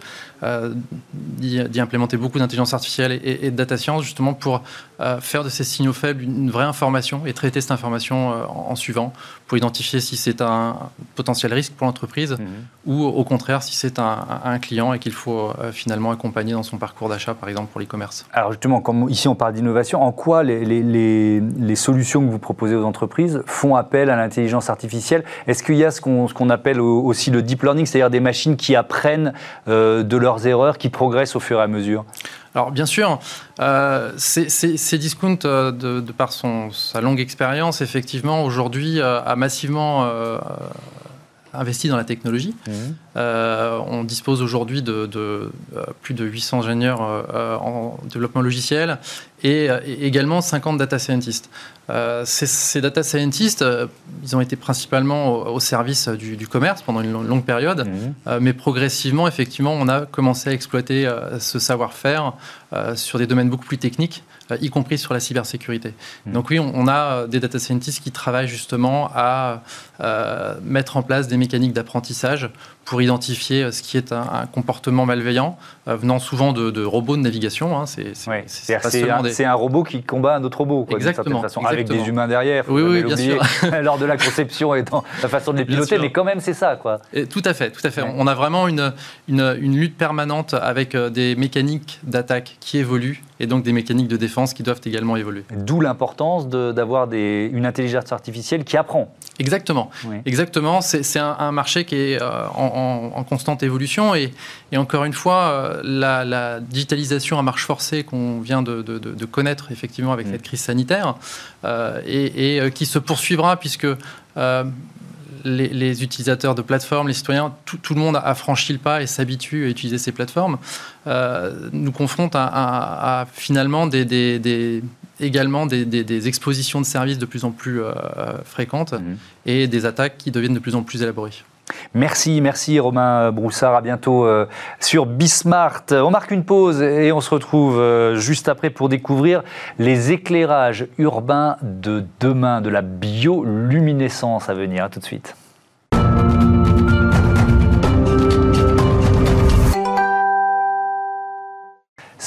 [0.43, 4.63] d'y implémenter beaucoup d'intelligence artificielle et, de data science justement pour
[4.99, 8.75] euh, faire de ces signaux faibles une vraie information et traiter cette information euh, en,
[8.75, 9.13] suivant
[9.47, 10.77] pour identifier si c'est un
[11.15, 12.47] potentiel risque pour l'entreprise mhm.
[12.85, 17.09] ou au contraire si c'est un, client et qu'il faut finalement accompagner dans son parcours
[17.09, 18.25] d'achat par exemple pour l'e-commerce.
[18.33, 22.75] Alors justement, comme ici on parle d'innovation, en quoi les, les, solutions que vous proposez
[22.75, 25.23] aux entreprises font appel à l'intelligence artificielle?
[25.47, 28.75] Est-ce qu'il y a ce qu'on appelle aussi le deep learning, c'est-à-dire des machines qui
[28.75, 29.33] apprennent
[29.67, 32.05] de leur erreurs qui progressent au fur et à mesure
[32.53, 33.19] alors bien sûr,
[33.61, 40.03] euh, ces, discounts, euh, de, par son, sa longue expérience, effectivement, aujourd'hui, euh, a massivement
[40.05, 40.37] euh,
[41.53, 42.53] investi dans la technologie.
[42.67, 42.71] Mmh.
[43.15, 45.51] On dispose aujourd'hui de,
[46.01, 48.99] plus de 800 ingénieurs en développement logiciel
[49.43, 49.69] et,
[50.01, 51.49] également 50 data scientists.
[51.89, 53.87] Euh, ces, data scientists, euh,
[54.23, 58.13] ils ont été principalement au, service du, commerce pendant une longue période, mmh.
[58.27, 62.33] euh, mais progressivement, effectivement, on a commencé à exploiter ce savoir-faire
[62.95, 64.23] sur des domaines beaucoup plus techniques,
[64.61, 65.93] y compris sur la cybersécurité.
[66.25, 66.31] Mmh.
[66.31, 69.63] Donc oui, on, a des data scientists qui travaillent justement à
[70.63, 72.49] mettre en place des mécaniques d'apprentissage
[72.85, 77.79] pour identifier ce qui est un, comportement malveillant, venant souvent de, robots de navigation.
[77.79, 77.85] Hein.
[77.85, 82.65] C'est un, robot qui combat un autre robot, quoi, exactement, façon, avec des humains derrière.
[82.69, 83.41] Oui, oui, bien sûr.
[83.81, 86.53] lors de la conception et dans la façon de les piloter, mais quand même c'est
[86.53, 86.99] ça, quoi.
[87.13, 88.01] Et tout à fait, tout à fait.
[88.01, 88.93] On a vraiment une,
[89.27, 94.07] une, une lutte permanente avec euh, des mécaniques d'attaque qui évoluent et donc des mécaniques
[94.07, 95.43] de défense qui doivent également évoluer.
[95.51, 99.13] D'où l'importance d'avoir une intelligence artificielle qui apprend.
[99.39, 99.89] Exactement.
[100.25, 100.79] Exactement.
[100.81, 104.31] C'est un, marché qui est euh, en, constante évolution et,
[104.71, 110.13] et encore une fois, euh, la, digitalisation à marche forcée qu'on vient de, connaître effectivement
[110.13, 110.31] avec mm.
[110.31, 111.15] cette crise sanitaire
[111.65, 113.87] euh, et, qui se poursuivra puisque
[115.43, 119.65] les, utilisateurs de plateformes, les citoyens, tout, le monde a franchi le pas et s'habitue
[119.65, 120.57] à utiliser ces plateformes,
[121.07, 124.81] euh, nous confrontent à, finalement des,
[125.19, 127.91] également des, expositions de services de plus en plus euh,
[128.45, 129.15] fréquentes mmh.
[129.45, 131.31] et des attaques qui deviennent de plus en plus élaborées.
[131.93, 133.75] Merci, merci Romain Broussard.
[133.75, 134.45] À bientôt euh,
[134.79, 135.83] sur Bismart.
[135.91, 139.43] On marque une pause et on se retrouve juste après pour découvrir
[139.79, 144.83] les éclairages urbains de demain, de la bioluminescence à venir.
[144.83, 145.35] À tout de suite.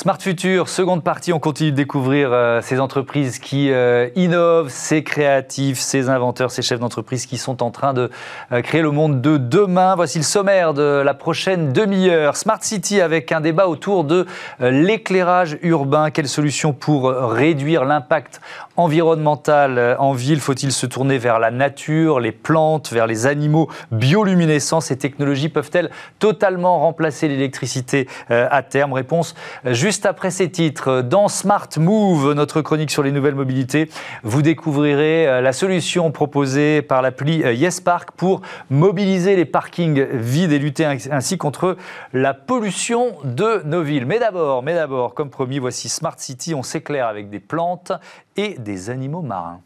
[0.05, 5.03] Smart Future, seconde partie, on continue de découvrir euh, ces entreprises qui euh, innovent, ces
[5.03, 8.11] créatifs, ces inventeurs, ces chefs d'entreprise qui sont en train de
[8.53, 9.95] euh, créer le monde de demain.
[9.97, 12.37] Voici le sommaire de la prochaine demi-heure.
[12.37, 14.27] Smart City avec un débat autour de
[14.61, 16.11] l'éclairage urbain.
[16.11, 18.43] Quelle solution pour réduire l'impact
[18.77, 20.40] environnemental en ville?
[20.40, 23.71] Faut-il se tourner vers la nature, les plantes, vers les animaux?
[23.90, 25.88] Bioluminescents Ces technologies peuvent-elles
[26.19, 28.93] totalement remplacer l'électricité à terme?
[28.93, 33.88] Réponse Juste après ces titres, dans Smart Move, notre chronique sur les nouvelles mobilités,
[34.22, 40.52] vous découvrirez euh, la solution proposée par l'appli euh, YesPark pour mobiliser les parkings vides
[40.52, 41.76] et lutter ainsi contre
[42.12, 44.07] la pollution de nos villes.
[44.07, 47.92] Mais d'abord, mais d'abord, comme promis, voici Smart City, on s'éclaire avec des plantes
[48.37, 49.61] et des animaux marins.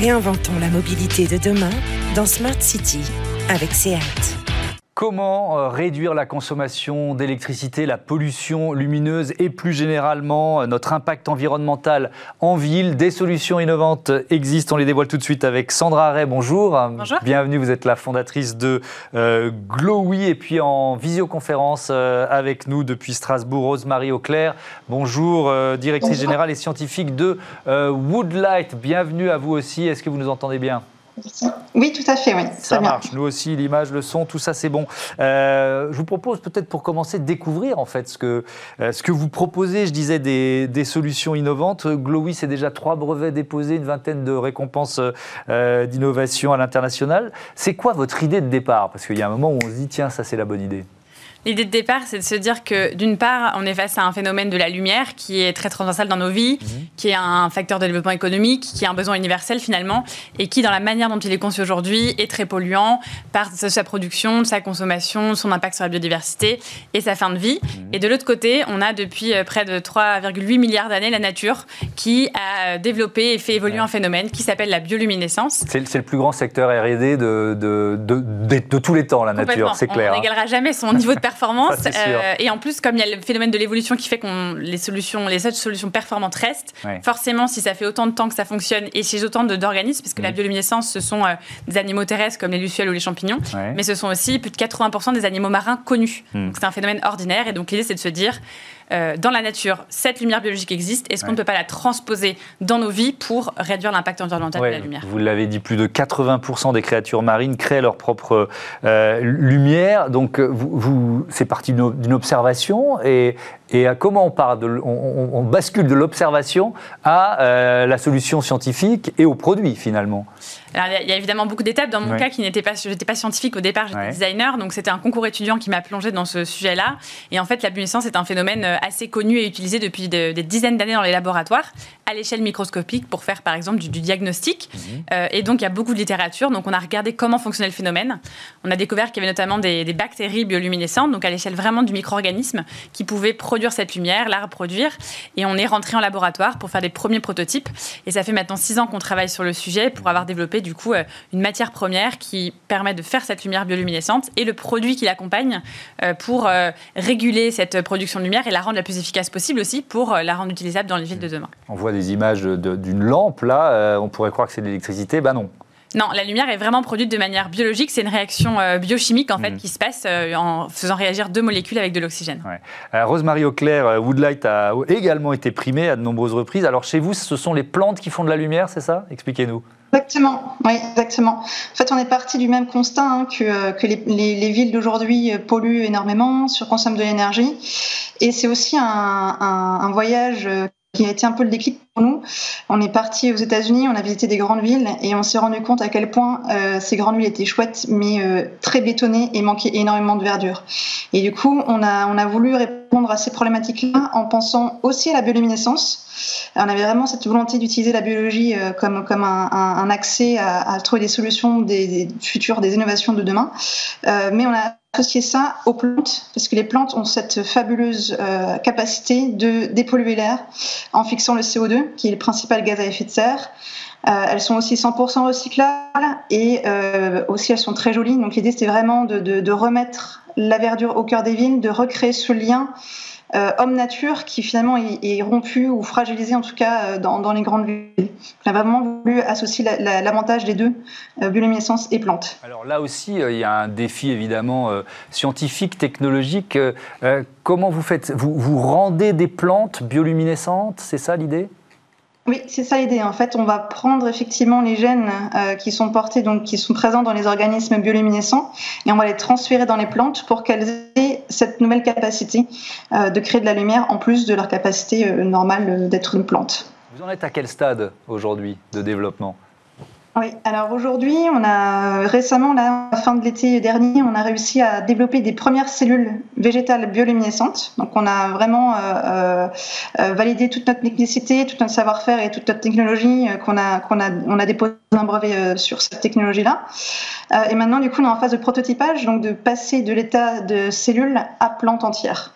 [0.00, 1.70] Réinventons la mobilité de demain
[2.14, 3.00] dans Smart City
[3.48, 4.37] avec SEAT.
[4.98, 11.28] Comment euh, réduire la consommation d'électricité, la pollution lumineuse et plus généralement euh, notre impact
[11.28, 12.96] environnemental en ville?
[12.96, 16.26] Des solutions innovantes existent, on les dévoile tout de suite avec Sandra Ray.
[16.26, 16.76] Bonjour.
[16.96, 17.18] Bonjour.
[17.22, 18.80] Bienvenue, vous êtes la fondatrice de
[19.14, 24.56] euh, Glowy et puis en visioconférence avec nous depuis Strasbourg, Rosemary Auclair.
[24.88, 28.74] Bonjour, directrice générale et scientifique de Woodlight.
[28.74, 29.86] Bienvenue à vous aussi.
[29.86, 30.82] Est-ce que vous nous entendez bien?
[31.74, 32.42] Oui, tout à fait, oui.
[32.58, 33.12] Ça marche.
[33.12, 34.86] Nous aussi, l'image, le son, tout ça, c'est bon.
[35.20, 38.44] Euh, je vous propose peut-être pour commencer de découvrir en fait ce que,
[38.80, 39.86] euh, ce que vous proposez.
[39.86, 41.86] Je disais des, des solutions innovantes.
[41.86, 45.00] Glowy, c'est déjà trois brevets déposés, une vingtaine de récompenses
[45.48, 47.32] euh, d'innovation à l'international.
[47.54, 48.90] C'est quoi votre idée de départ?
[48.90, 50.62] Parce qu'il y a un moment où on se dit, tiens, ça c'est la bonne
[50.62, 50.84] idée.
[51.48, 54.12] L'idée de départ, c'est de se dire que d'une part, on est face à un
[54.12, 56.86] phénomène de la lumière qui est très transversal dans nos vies, mhm.
[56.98, 60.04] qui est un facteur de développement économique, qui est un besoin universel finalement,
[60.38, 63.00] et qui, dans la manière dont il est conçu aujourd'hui, est très polluant
[63.32, 66.60] par sa production, sa consommation, son impact sur la biodiversité
[66.92, 67.60] et sa fin de vie.
[67.62, 67.88] Mhm.
[67.94, 71.64] Et de l'autre côté, on a depuis euh, près de 3,8 milliards d'années la nature
[71.96, 75.64] qui a développé et fait évoluer un phénomène qui s'appelle la bioluminescence.
[75.66, 79.86] C'est le plus grand secteur R&D de, de, de, tous les temps, la nature, c'est
[79.86, 80.10] clair.
[80.12, 80.20] On hein.
[80.20, 81.36] n'égalera jamais son niveau de performance.
[81.86, 84.54] Euh, et en plus, comme il y a le phénomène de l'évolution qui fait qu'on
[84.54, 88.34] les solutions, les autres solutions performantes restent, forcément, si ça fait autant de temps que
[88.34, 90.34] ça fonctionne et chez autant d'organismes, parce que la mm.
[90.34, 91.34] bioluminescence, ce sont euh,
[91.66, 93.38] des animaux terrestres comme les lucioles ou les champignons,
[93.74, 96.24] mais ce sont aussi plus de 80% des animaux marins connus.
[96.34, 96.50] Mm.
[96.54, 97.48] C'est un phénomène ordinaire.
[97.48, 98.40] Et donc l'idée, c'est de se dire,
[98.92, 101.12] euh, dans la nature, cette lumière biologique existe.
[101.12, 104.66] Est-ce qu'on ne peut pas la transposer dans nos vies pour réduire l'impact environnemental de
[104.66, 105.02] la lumière?
[105.06, 108.48] Vous l'avez dit, plus de 80% des créatures marines créent leur propre
[108.84, 110.10] euh, lumière.
[110.10, 113.36] Donc, vous, vous c'est parti d'une observation et,
[113.70, 116.72] et comment on, part de, on, bascule de l'observation
[117.04, 120.26] à euh, la solution scientifique et au produit finalement?
[120.74, 121.90] Alors, il y a évidemment beaucoup d'étapes.
[121.90, 124.90] Dans mon cas, qui n'était pas, j'étais pas scientifique au départ, j'étais designer, donc c'était
[124.90, 126.96] un concours étudiant qui m'a plongé dans ce sujet-là.
[127.30, 130.34] Et en fait, la luminescence est un phénomène euh, assez connu et utilisé depuis des
[130.34, 131.72] dizaines d'années dans les laboratoires,
[132.06, 134.70] à l'échelle microscopique, pour faire par exemple du, diagnostic.
[134.72, 135.04] Mhm.
[135.12, 136.50] Euh, et donc, il y a beaucoup de littérature.
[136.50, 138.20] Donc, on a regardé comment fonctionnait le phénomène.
[138.64, 141.82] On a découvert qu'il y avait notamment des, des bactéries bioluminescentes, donc à l'échelle vraiment
[141.82, 144.90] du micro-organisme, qui pouvaient produire cette lumière, la reproduire.
[145.36, 147.68] Et on est rentré en laboratoire pour faire des premiers prototypes.
[148.06, 150.74] Et ça fait maintenant six ans qu'on travaille sur le sujet pour avoir développé du
[150.74, 154.96] coup euh, une matière première qui permet de faire cette lumière bioluminescente et le produit
[154.96, 155.60] qui l'accompagne
[156.02, 159.60] euh, pour euh, réguler cette production de lumière et la rendre la plus efficace possible
[159.60, 161.48] aussi pour la rendre utilisable dans les villes de demain.
[161.68, 165.34] On voit des images d'une lampe là, on pourrait croire que c'est de l'électricité, ben
[165.34, 165.50] non.
[165.94, 167.90] Non, la lumière est vraiment produite de manière biologique.
[167.90, 169.56] C'est une réaction biochimique en fait mm.
[169.56, 172.42] qui se passe en faisant réagir deux molécules avec de l'oxygène.
[172.44, 173.04] Ouais.
[173.04, 176.64] Rosemary Auclair, Woodlight a également été primée à de nombreuses reprises.
[176.64, 179.06] Alors chez vous, ce sont les plantes qui font de la lumière, c'est ça?
[179.10, 179.62] Expliquez-nous.
[179.92, 181.38] Exactement, oui, exactement.
[181.40, 184.70] En fait, on est parti du même constat hein, que, euh, que les, les, villes
[184.70, 187.54] d'aujourd'hui euh, polluent énormément, surconsomment de l'énergie.
[188.20, 191.80] Et c'est aussi un, un, un, voyage euh, qui a été un peu le déclic
[191.94, 192.22] pour nous.
[192.68, 195.60] On est parti aux États-Unis, on a visité des grandes villes et on s'est rendu
[195.60, 199.42] compte à quel point euh, ces grandes villes étaient chouettes, mais euh, très bétonnées et
[199.42, 200.64] manquaient énormément de verdure.
[201.12, 205.10] Et du coup, on a, on a voulu répondre à ces problématiques-là en pensant aussi
[205.10, 206.50] à la bioluminescence.
[206.56, 211.00] On avait vraiment cette volonté d'utiliser la biologie euh, comme, comme un, accès à, trouver
[211.00, 213.50] des solutions des, des futures, des innovations de demain.
[214.04, 218.56] Mais on a associé ça aux plantes, parce que les plantes ont cette fabuleuse euh,
[218.58, 220.38] capacité de dépolluer l'air
[220.92, 223.50] en fixant le CO2, qui est le principal gaz à effet de serre.
[224.06, 228.16] Euh, elles sont aussi 100% recyclables et euh, aussi elles sont très jolies.
[228.16, 232.12] Donc l'idée c'était vraiment de, de, remettre la verdure au cœur des villes, de recréer
[232.12, 232.70] ce lien
[233.34, 238.08] homme nature qui finalement est, rompu ou fragilisé en tout cas dans, les grandes villes.
[238.46, 240.72] On a vraiment voulu associer l'avantage des deux,
[241.20, 242.38] bioluminescence et plantes.
[242.42, 244.70] Alors là aussi, il y a un défi évidemment
[245.10, 246.58] scientifique, technologique.
[247.42, 248.12] comment vous faites?
[248.12, 251.48] Vous, vous rendez des plantes bioluminescentes, c'est ça l'idée?
[252.28, 253.02] Oui, c'est ça l'idée.
[253.02, 256.74] En fait, on va prendre effectivement les gènes euh, qui sont portés, donc qui sont
[256.74, 258.52] présents dans les organismes bioluminescents,
[258.84, 262.46] et on va les transférer dans les plantes pour qu'elles aient cette nouvelle capacité
[262.92, 266.26] euh, de créer de la lumière en plus de leur capacité euh, normale d'être une
[266.26, 266.70] plante.
[266.94, 269.34] Vous en êtes à quel stade aujourd'hui de développement?
[270.18, 274.80] Oui, alors aujourd'hui, on a récemment, la fin de l'été dernier, on a réussi à
[274.80, 277.72] développer des premières cellules végétales bioluminescentes.
[277.78, 279.48] Donc, on a vraiment euh,
[280.00, 283.80] euh, validé toute notre technicité, tout notre savoir-faire et toute notre technologie euh, qu'on a,
[283.80, 286.62] qu'on a, on a déposé un brevet sur cette technologie-là.
[287.50, 290.40] et maintenant, du coup, on est en phase de prototypage, donc de passer de l'état
[290.40, 292.32] de cellules à plantes entières.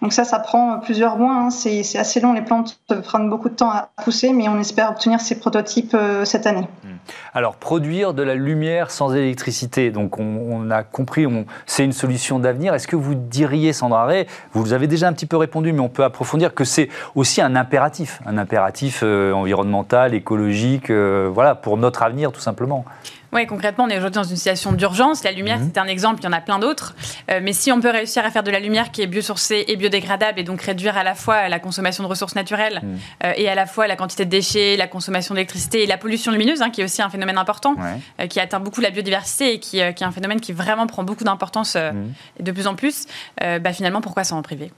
[0.00, 1.34] Donc ça, ça prend plusieurs mois.
[1.34, 1.50] Hein.
[1.50, 2.32] C'est assez long.
[2.32, 6.24] Les plantes prennent beaucoup de temps à pousser, mais on espère obtenir ces prototypes euh,
[6.24, 6.68] cette année.
[6.84, 6.96] Hmm.
[7.34, 11.26] Alors, produire de la lumière sans électricité, donc on, a compris,
[11.66, 12.74] c'est une solution d'avenir.
[12.74, 15.88] Est-ce que vous diriez, Sandra Ray, vous avez déjà un petit peu répondu, mais on
[15.88, 21.76] peut approfondir, que c'est aussi un impératif, un impératif euh, environnemental, écologique, euh, voilà, pour
[21.76, 22.84] notre avenir tout simplement
[23.32, 25.22] oui, concrètement, on est aujourd'hui dans une situation d'urgence.
[25.22, 25.70] La lumière, mhm.
[25.72, 26.94] c'est un exemple, il y en a plein d'autres.
[27.30, 29.76] Euh, mais si on peut réussir à faire de la lumière qui est biosourcée et
[29.76, 32.98] biodégradable et donc réduire à la fois la consommation de ressources naturelles mhm.
[33.24, 36.32] euh, et à la fois la quantité de déchets, la consommation d'électricité et la pollution
[36.32, 37.76] lumineuse, hein, qui est aussi un phénomène important,
[38.20, 41.04] euh, qui atteint beaucoup la biodiversité et qui, qui, est un phénomène qui vraiment prend
[41.04, 42.12] beaucoup d'importance mhm.
[42.40, 43.06] de plus en plus,
[43.40, 44.72] bah, finalement, pourquoi s'en priver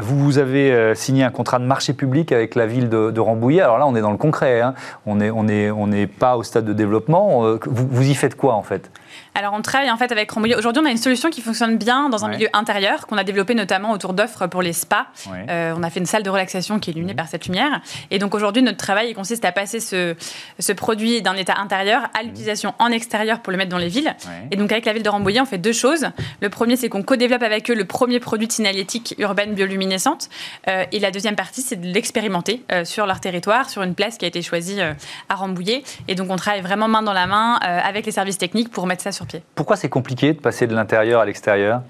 [0.00, 3.60] Vous avez signé un contrat de marché public avec la ville de, Rambouillet.
[3.60, 4.60] Alors là, on est dans le concret.
[4.60, 4.74] Hein.
[5.06, 8.62] On n'est on est, on pas au stade de développement vous, y faites quoi en
[8.62, 8.90] fait?
[9.34, 10.56] Alors, on travaille en fait avec Rambouillet.
[10.56, 13.54] Aujourd'hui, on a une solution qui fonctionne bien dans un milieu intérieur qu'on a développé
[13.54, 15.06] notamment autour d'offres pour les spas.
[15.48, 17.80] Euh, on a fait une salle de relaxation qui est illuminée par cette lumière.
[18.10, 20.14] Et donc, aujourd'hui, notre travail consiste à passer ce,
[20.58, 24.14] ce produit d'un état intérieur à l'utilisation en extérieur pour le mettre dans les villes.
[24.50, 26.08] Et donc, avec la ville de Rambouillet, on fait deux choses.
[26.40, 30.28] Le premier, c'est qu'on co-développe avec eux le premier produit de signalétique urbaine bioluminescente.
[30.68, 34.18] Euh, et la deuxième partie, c'est de l'expérimenter euh, sur leur territoire, sur une place
[34.18, 35.84] qui a été choisie à Rambouillet.
[36.08, 39.02] Et donc, on travaille vraiment main dans la main avec les services techniques pour mettre
[39.02, 39.21] ça sur
[39.54, 41.82] Pourquoi c'est compliqué de passer de l'intérieur à l'extérieur?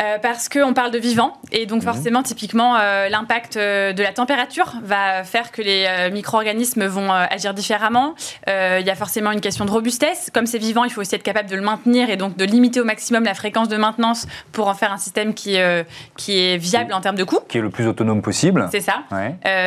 [0.00, 1.92] Euh, parce qu'on parle de vivant et donc mhm.
[1.92, 7.54] forcément typiquement euh, l'impact euh, de la température va faire que les micro-organismes vont agir
[7.54, 8.14] différemment.
[8.48, 10.30] Il y a forcément une question de robustesse.
[10.34, 12.80] Comme c'est vivant, il faut aussi être capable de le maintenir et donc de limiter
[12.80, 15.56] au maximum la fréquence de maintenance pour en faire un système qui,
[16.16, 17.38] qui est viable en termes de coût.
[17.48, 18.68] Qui est le plus autonome possible.
[18.72, 19.04] C'est ça.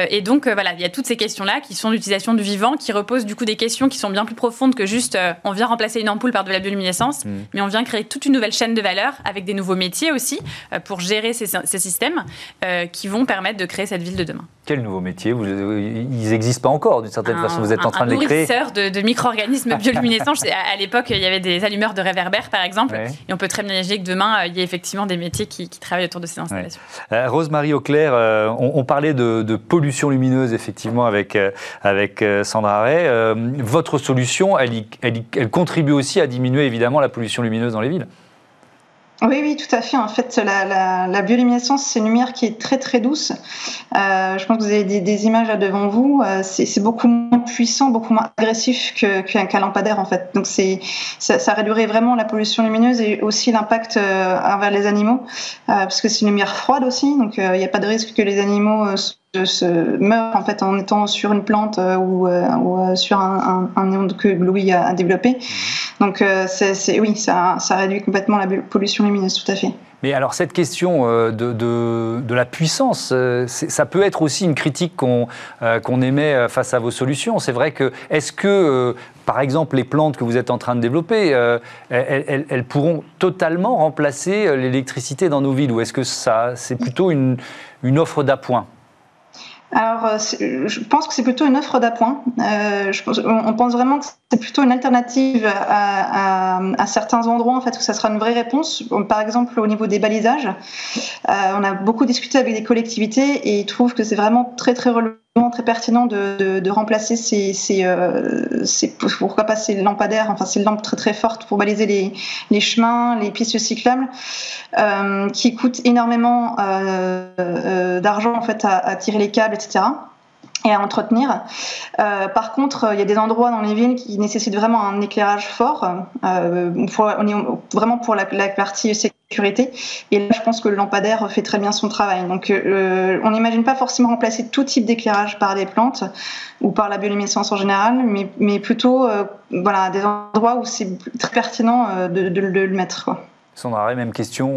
[0.09, 2.91] et donc voilà, il y a toutes ces questions-là qui sont l'utilisation du vivant, qui
[2.91, 6.01] reposent du coup des questions qui sont bien plus profondes que juste on vient remplacer
[6.01, 7.45] une ampoule par de la bioluminescence, mhm.
[7.53, 10.39] mais on vient créer toute une nouvelle chaîne de valeur avec des nouveaux métiers aussi
[10.73, 11.47] euh, pour gérer ces,
[11.79, 12.25] systèmes
[12.65, 14.45] euh, qui vont permettre de créer cette ville de demain.
[14.65, 18.15] Quel nouveau métier Ils n'existent pas encore d'une certaine façon, vous êtes en train de
[18.15, 18.47] les créer.
[18.75, 20.33] De, de micro-organismes bioluminescents.
[20.33, 23.63] à, l'époque, il y avait des allumeurs de réverbères, par exemple, et on peut très
[23.63, 26.41] bien imaginer que demain, il y ait effectivement des métiers qui, travaillent autour de ces
[26.41, 26.81] installations.
[27.13, 28.13] Euh, Rose-Marie Auclair,
[28.59, 31.37] on, parlait de, pollution lumineuse, effectivement, avec,
[31.81, 33.07] avec Sandra Ray.
[33.59, 38.07] votre solution, elle, elle contribue aussi à diminuer, évidemment, la pollution lumineuse dans les villes
[39.23, 39.97] oui, oui, tout à fait.
[39.97, 43.31] En fait, la, la, la bioluminescence, c'est une lumière qui est très, très douce.
[43.95, 46.21] Euh, je pense que vous avez des, images là devant vous.
[46.23, 50.29] Euh, c'est beaucoup moins puissant, beaucoup moins agressif qu'un qu lampadaire, en fait.
[50.35, 50.79] Donc, c'est
[51.17, 55.23] ça, ça, réduirait vraiment la pollution lumineuse et aussi l'impact euh, envers les animaux,
[55.69, 57.17] euh, parce que c'est une lumière froide aussi.
[57.17, 58.85] Donc, il n'y a pas de risque que les animaux
[59.43, 63.85] se meurent en fait en étant sur une plante ou, ou sur un, un, un
[63.87, 65.37] néon que Louis a, a développé.
[65.99, 69.73] Donc, c'est oui, ça, réduit complètement la pollution lumineuse, tout à fait.
[70.03, 74.95] Mais alors cette question euh, de, la puissance, euh, ça peut être aussi une critique
[74.95, 75.27] qu'on
[75.63, 77.39] euh, émet face à vos solutions.
[77.39, 78.95] C'est vrai que est-ce que,
[79.25, 81.29] par exemple, les plantes que vous êtes en train de développer,
[81.89, 85.71] elles, pourront totalement remplacer l'électricité dans nos villes?
[85.71, 87.37] Ou est-ce que ça c'est plutôt une
[87.97, 88.67] offre d'appoint?
[89.71, 92.23] Alors, euh, je pense que c'est plutôt une offre d'appoint.
[92.39, 92.91] Euh,
[93.25, 97.93] on pense vraiment que c'est plutôt une alternative à, certains endroits en fait où ça
[97.93, 98.83] sera une vraie réponse.
[99.09, 103.59] Par exemple, au niveau des balisages, euh, on a beaucoup discuté avec des collectivités et
[103.59, 105.15] ils trouvent que c'est vraiment très très relevant
[105.51, 107.15] très pertinent de, remplacer
[107.83, 112.13] euh, ces, pourquoi pas ces lampadaires, enfin ces lampes très très fortes pour baliser
[112.49, 114.07] les, chemins, les pistes cyclables,
[114.77, 119.85] euh, qui coûtent énormément euh, d'argent en fait à, tirer les câbles, etc
[120.65, 121.43] et à entretenir.
[121.97, 125.47] Par contre, il y a des endroits dans les villes qui nécessitent vraiment un éclairage
[125.47, 125.87] fort.
[126.23, 127.35] On est
[127.73, 128.89] vraiment pour la, la partie
[129.29, 132.25] Et là, je pense que le lampadaire fait très bien son travail.
[132.27, 136.03] Donc, euh, on n'imagine pas forcément remplacer tout type d'éclairage par des plantes
[136.61, 138.05] ou par la bioluminescence en général,
[138.39, 143.03] mais, plutôt euh, voilà, des endroits où c'est très pertinent euh, de, de, le mettre.
[143.03, 143.25] Quoi.
[143.53, 144.53] Sandra, même question,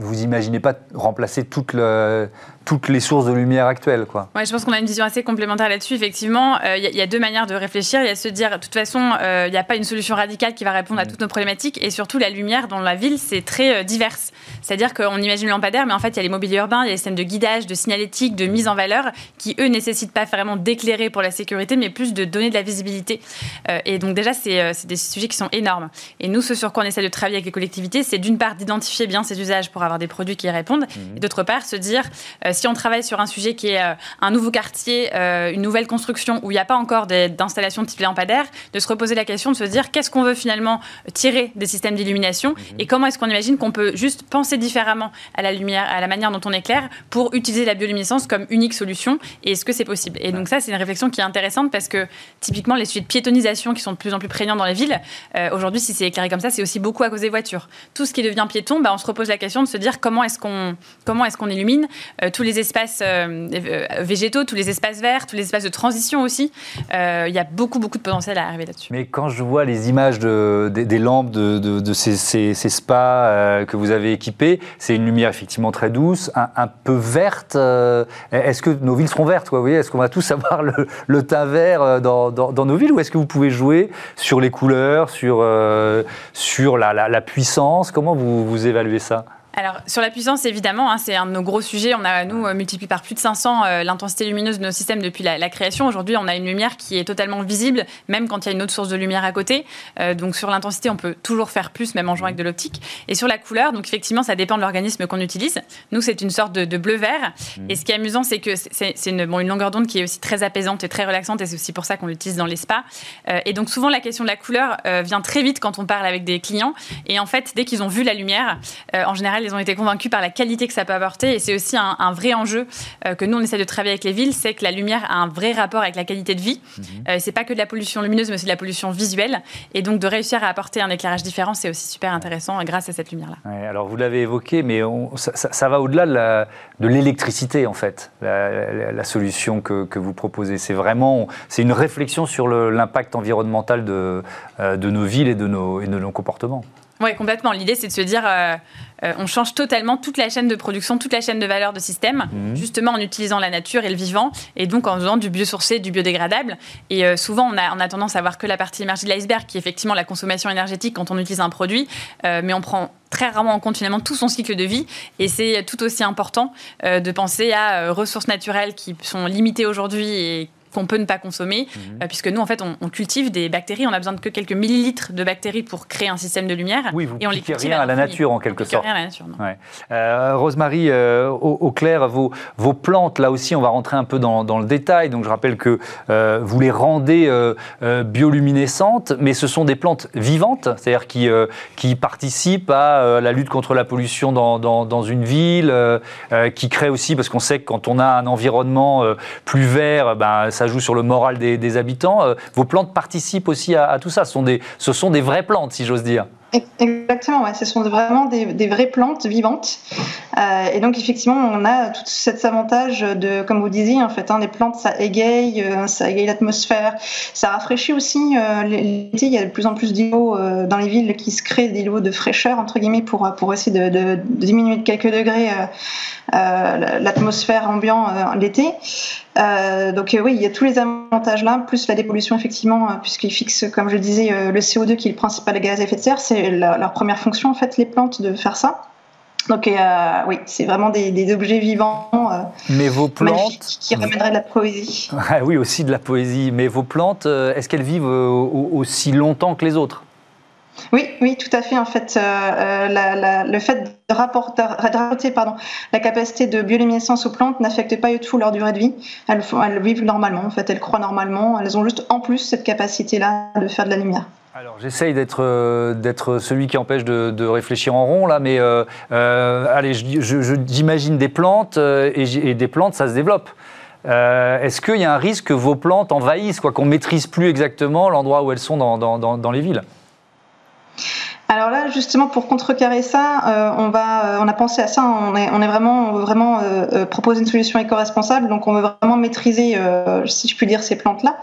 [0.00, 2.28] vous imaginez pas remplacer toute le,
[2.64, 4.06] toutes les sources de lumière actuelles.
[4.06, 4.28] Quoi.
[4.34, 5.94] Ouais, je pense qu'on a une vision assez complémentaire là-dessus.
[5.94, 8.00] Effectivement, il euh, y, a deux manières de réfléchir.
[8.00, 10.16] Il y a se dire, de toute façon, il euh, n'y a pas une solution
[10.16, 11.08] radicale qui va répondre à mm.
[11.08, 11.82] toutes nos problématiques.
[11.82, 14.32] Et surtout, la lumière dans la ville, c'est très euh, diverse.
[14.62, 16.86] C'est-à-dire qu'on imagine le lampadaire, mais en fait, il y a les mobiliers urbains, il
[16.86, 20.12] y a les systèmes de guidage, de signalétique, de mise en valeur, qui, eux, nécessitent
[20.12, 23.20] pas vraiment d'éclairer pour la sécurité, mais plus de donner de la visibilité.
[23.84, 25.90] et donc, déjà, c'est des sujets qui sont énormes.
[26.20, 28.54] Et nous, ce sur quoi on essaie de travailler avec les collectivités, c'est d'une part
[28.54, 31.16] d'identifier bien ces usages pour avoir des produits qui y répondent, mm.
[31.16, 32.04] et d'autre part, se dire,
[32.54, 35.86] si on travaille sur un sujet qui est euh, un nouveau quartier, euh, une nouvelle
[35.86, 39.24] construction où il n'y a pas encore d'installation de type lampadaire, de se reposer la
[39.24, 40.80] question de se dire qu'est-ce qu'on veut finalement
[41.12, 42.56] tirer des systèmes d'illumination mhm.
[42.78, 46.06] et comment est-ce qu'on imagine qu'on peut juste penser différemment à la lumière, à la
[46.06, 49.84] manière dont on éclaire pour utiliser la bioluminescence comme unique solution et est-ce que c'est
[49.84, 52.06] possible Et donc ça, c'est une réflexion qui est intéressante parce que
[52.40, 55.00] typiquement les sujets de piétonisation qui sont de plus en plus prégnants dans les villes,
[55.36, 57.68] euh, aujourd'hui, si c'est éclairé comme ça, c'est aussi beaucoup à cause des voitures.
[57.94, 60.24] Tout ce qui devient piéton, bah, on se repose la question de se dire comment
[60.24, 61.88] est-ce qu'on comment est-ce qu'on illumine
[62.32, 63.48] tous les espaces euh,
[64.00, 66.52] végétaux, tous les espaces verts, tous les espaces de transition aussi.
[66.92, 68.92] Euh, il y a beaucoup, beaucoup de potentiel à arriver là-dessus.
[68.92, 73.90] Mais quand je vois les images de, des, lampes de, ces, spas euh, que vous
[73.90, 77.56] avez équipés, c'est une lumière effectivement très douce, un, peu verte.
[78.32, 82.00] est-ce que nos villes seront vertes quoi, Est-ce qu'on va tous avoir le, teint vert
[82.00, 82.92] dans, nos villes?
[82.92, 87.90] Ou est-ce que vous pouvez jouer sur les couleurs, sur, la, puissance?
[87.90, 89.24] Comment vous, vous évaluez ça?
[89.56, 91.94] Alors, sur la puissance, évidemment, hein, c'est un de nos gros sujets.
[91.94, 95.00] On a, nous, euh, multiplié par plus de 500 euh, l'intensité lumineuse de nos systèmes
[95.00, 95.86] depuis la, création.
[95.86, 98.62] Aujourd'hui, on a une lumière qui est totalement visible, même quand il y a une
[98.62, 99.64] autre source de lumière à côté.
[100.00, 102.82] Euh, donc, sur l'intensité, on peut toujours faire plus, même en jouant avec de l'optique.
[103.06, 105.60] Et sur la couleur, donc effectivement, ça dépend de l'organisme qu'on utilise.
[105.92, 107.32] Nous, c'est une sorte de, bleu-vert.
[107.56, 107.70] Mmh.
[107.70, 110.02] Et ce qui est amusant, c'est que c'est une, bon, une, longueur d'onde qui est
[110.02, 111.40] aussi très apaisante et très relaxante.
[111.40, 112.82] Et c'est aussi pour ça qu'on l'utilise dans les spas.
[113.44, 116.24] et donc, souvent, la question de la couleur vient très vite quand on parle avec
[116.24, 116.74] des clients.
[117.06, 118.58] Et en fait, dès qu'ils ont vu la lumière,
[118.92, 121.34] en général, ils ont été convaincus par la qualité que ça peut apporter.
[121.34, 122.66] Et c'est aussi un, vrai enjeu
[123.06, 125.16] euh, que nous, on essaie de travailler avec les villes, c'est que la lumière a
[125.16, 126.60] un vrai rapport avec la qualité de vie.
[126.78, 126.84] Mhm.
[127.08, 129.42] Euh, c'est pas que de la pollution lumineuse, mais aussi de la pollution visuelle.
[129.74, 132.92] Et donc, de réussir à apporter un éclairage différent, c'est aussi super intéressant grâce à
[132.92, 133.36] cette lumière-là.
[133.68, 134.80] alors, vous l'avez évoqué, mais
[135.16, 136.46] ça, va au-delà
[136.80, 140.58] de l'électricité, en fait, la, solution que, que, vous proposez.
[140.58, 144.22] C'est vraiment c'est une réflexion sur l'impact environnemental de,
[144.60, 146.64] euh, de nos villes et de nos, et de nos comportements.
[147.04, 147.52] Oui, complètement.
[147.52, 148.56] L'idée, c'est de se dire, euh,
[149.02, 151.78] euh, on change totalement toute la chaîne de production, toute la chaîne de valeur de
[151.78, 152.56] système, mhm.
[152.56, 155.90] justement en utilisant la nature et le vivant, et donc en faisant du biosourcé, du
[155.90, 156.56] biodégradable.
[156.88, 159.10] Et euh, souvent, on a, on a, tendance à voir que la partie émergée de
[159.10, 161.86] l'iceberg, qui est effectivement la consommation énergétique quand on utilise un produit,
[162.22, 164.86] mais on prend très rarement en compte finalement tout son cycle de vie.
[165.18, 166.52] Et c'est tout aussi important
[166.82, 171.68] de penser à ressources naturelles qui sont limitées aujourd'hui et qu'on peut ne pas consommer,
[171.74, 171.98] mhm.
[172.02, 173.86] euh, puisque nous, en fait, on, cultive des bactéries.
[173.86, 176.84] On a besoin de que quelques millilitres de bactéries pour créer un système de lumière.
[176.92, 178.84] Oui, vous et on les rien à la nature, en quelque sorte.
[178.84, 179.36] Rien à la nature, non.
[179.90, 184.18] Euh, Rosemary, euh, au, clair, vos, vos, plantes, là aussi, on va rentrer un peu
[184.18, 185.10] dans, dans le détail.
[185.10, 185.78] Donc, je rappelle que
[186.42, 187.30] vous les rendez
[188.04, 191.28] bioluminescentes, mais ce sont des plantes vivantes, c'est-à-dire qui,
[191.76, 195.72] qui participent à la lutte contre la pollution dans, dans, dans une ville,
[196.54, 199.04] qui créent aussi, parce qu'on sait que quand on a un environnement
[199.44, 202.22] plus vert, ben, ça joue sur le moral des, habitants.
[202.22, 204.24] Euh, vos plantes participent aussi à, tout ça.
[204.24, 206.26] Ce sont des vraies plantes, si j'ose dire.
[206.78, 207.54] Exactement, ouais.
[207.54, 209.78] ce sont vraiment des, vraies plantes vivantes.
[210.38, 214.30] Euh, et donc effectivement, on a tout cet avantage de, comme vous disiez, en fait,
[214.30, 218.36] hein, les plantes, ça égaye, euh, ça égaye l'atmosphère, ça rafraîchit aussi.
[218.66, 220.36] L'été, il y a de plus en plus d'îlots
[220.66, 223.90] dans les villes qui se créent des îlots de fraîcheur entre guillemets pour pour essayer
[223.90, 225.48] de, diminuer de quelques degrés
[226.32, 228.64] l'atmosphère ambiante l'été.
[229.36, 232.88] Euh, donc euh, oui, il y a tous les avantages là, plus la dépollution effectivement,
[232.88, 235.96] euh, puisqu'ils fixent, comme je disais, le CO2 qui est le principal gaz à effet
[235.96, 236.20] de serre.
[236.50, 238.82] Leur première fonction en fait, les plantes, de faire ça.
[239.48, 239.68] Donc
[240.26, 242.10] oui, c'est vraiment des, objets vivants.
[242.70, 245.10] Mais vos plantes qui ramèneraient de la poésie.
[245.44, 246.50] oui, aussi de la poésie.
[246.50, 250.04] Mais vos plantes, est-ce qu'elles vivent aussi longtemps que les autres?
[250.92, 251.78] Oui, oui, tout à fait.
[251.78, 255.54] En fait, euh, euh, le fait de rapporter, pardon,
[255.92, 258.94] la capacité de bioluminescence aux plantes n'affecte pas du tout leur durée de vie.
[259.28, 260.44] Elles, elles vivent normalement.
[260.44, 261.58] En fait, elles croient normalement.
[261.60, 264.26] Elles ont juste en plus cette capacité-là de faire de la lumière.
[264.56, 268.60] Alors j'essaye d'être euh, d'être celui qui empêche de, réfléchir en rond là, mais
[269.10, 273.50] allez, j'imagine des plantes et, des plantes, ça se développe.
[274.04, 278.08] Est-ce qu'il y a un risque que vos plantes envahissent, quoi, qu'on maîtrise plus exactement
[278.10, 279.82] l'endroit où elles sont dans les villes?
[281.54, 285.04] Alors là, justement, pour contrecarrer ça, euh, on va, euh, on a pensé à ça.
[285.04, 288.48] On est, vraiment, on veut vraiment euh, proposer une solution éco-responsable.
[288.48, 289.78] Donc, on veut vraiment maîtriser,
[290.26, 291.36] si je puis dire, ces plantes-là.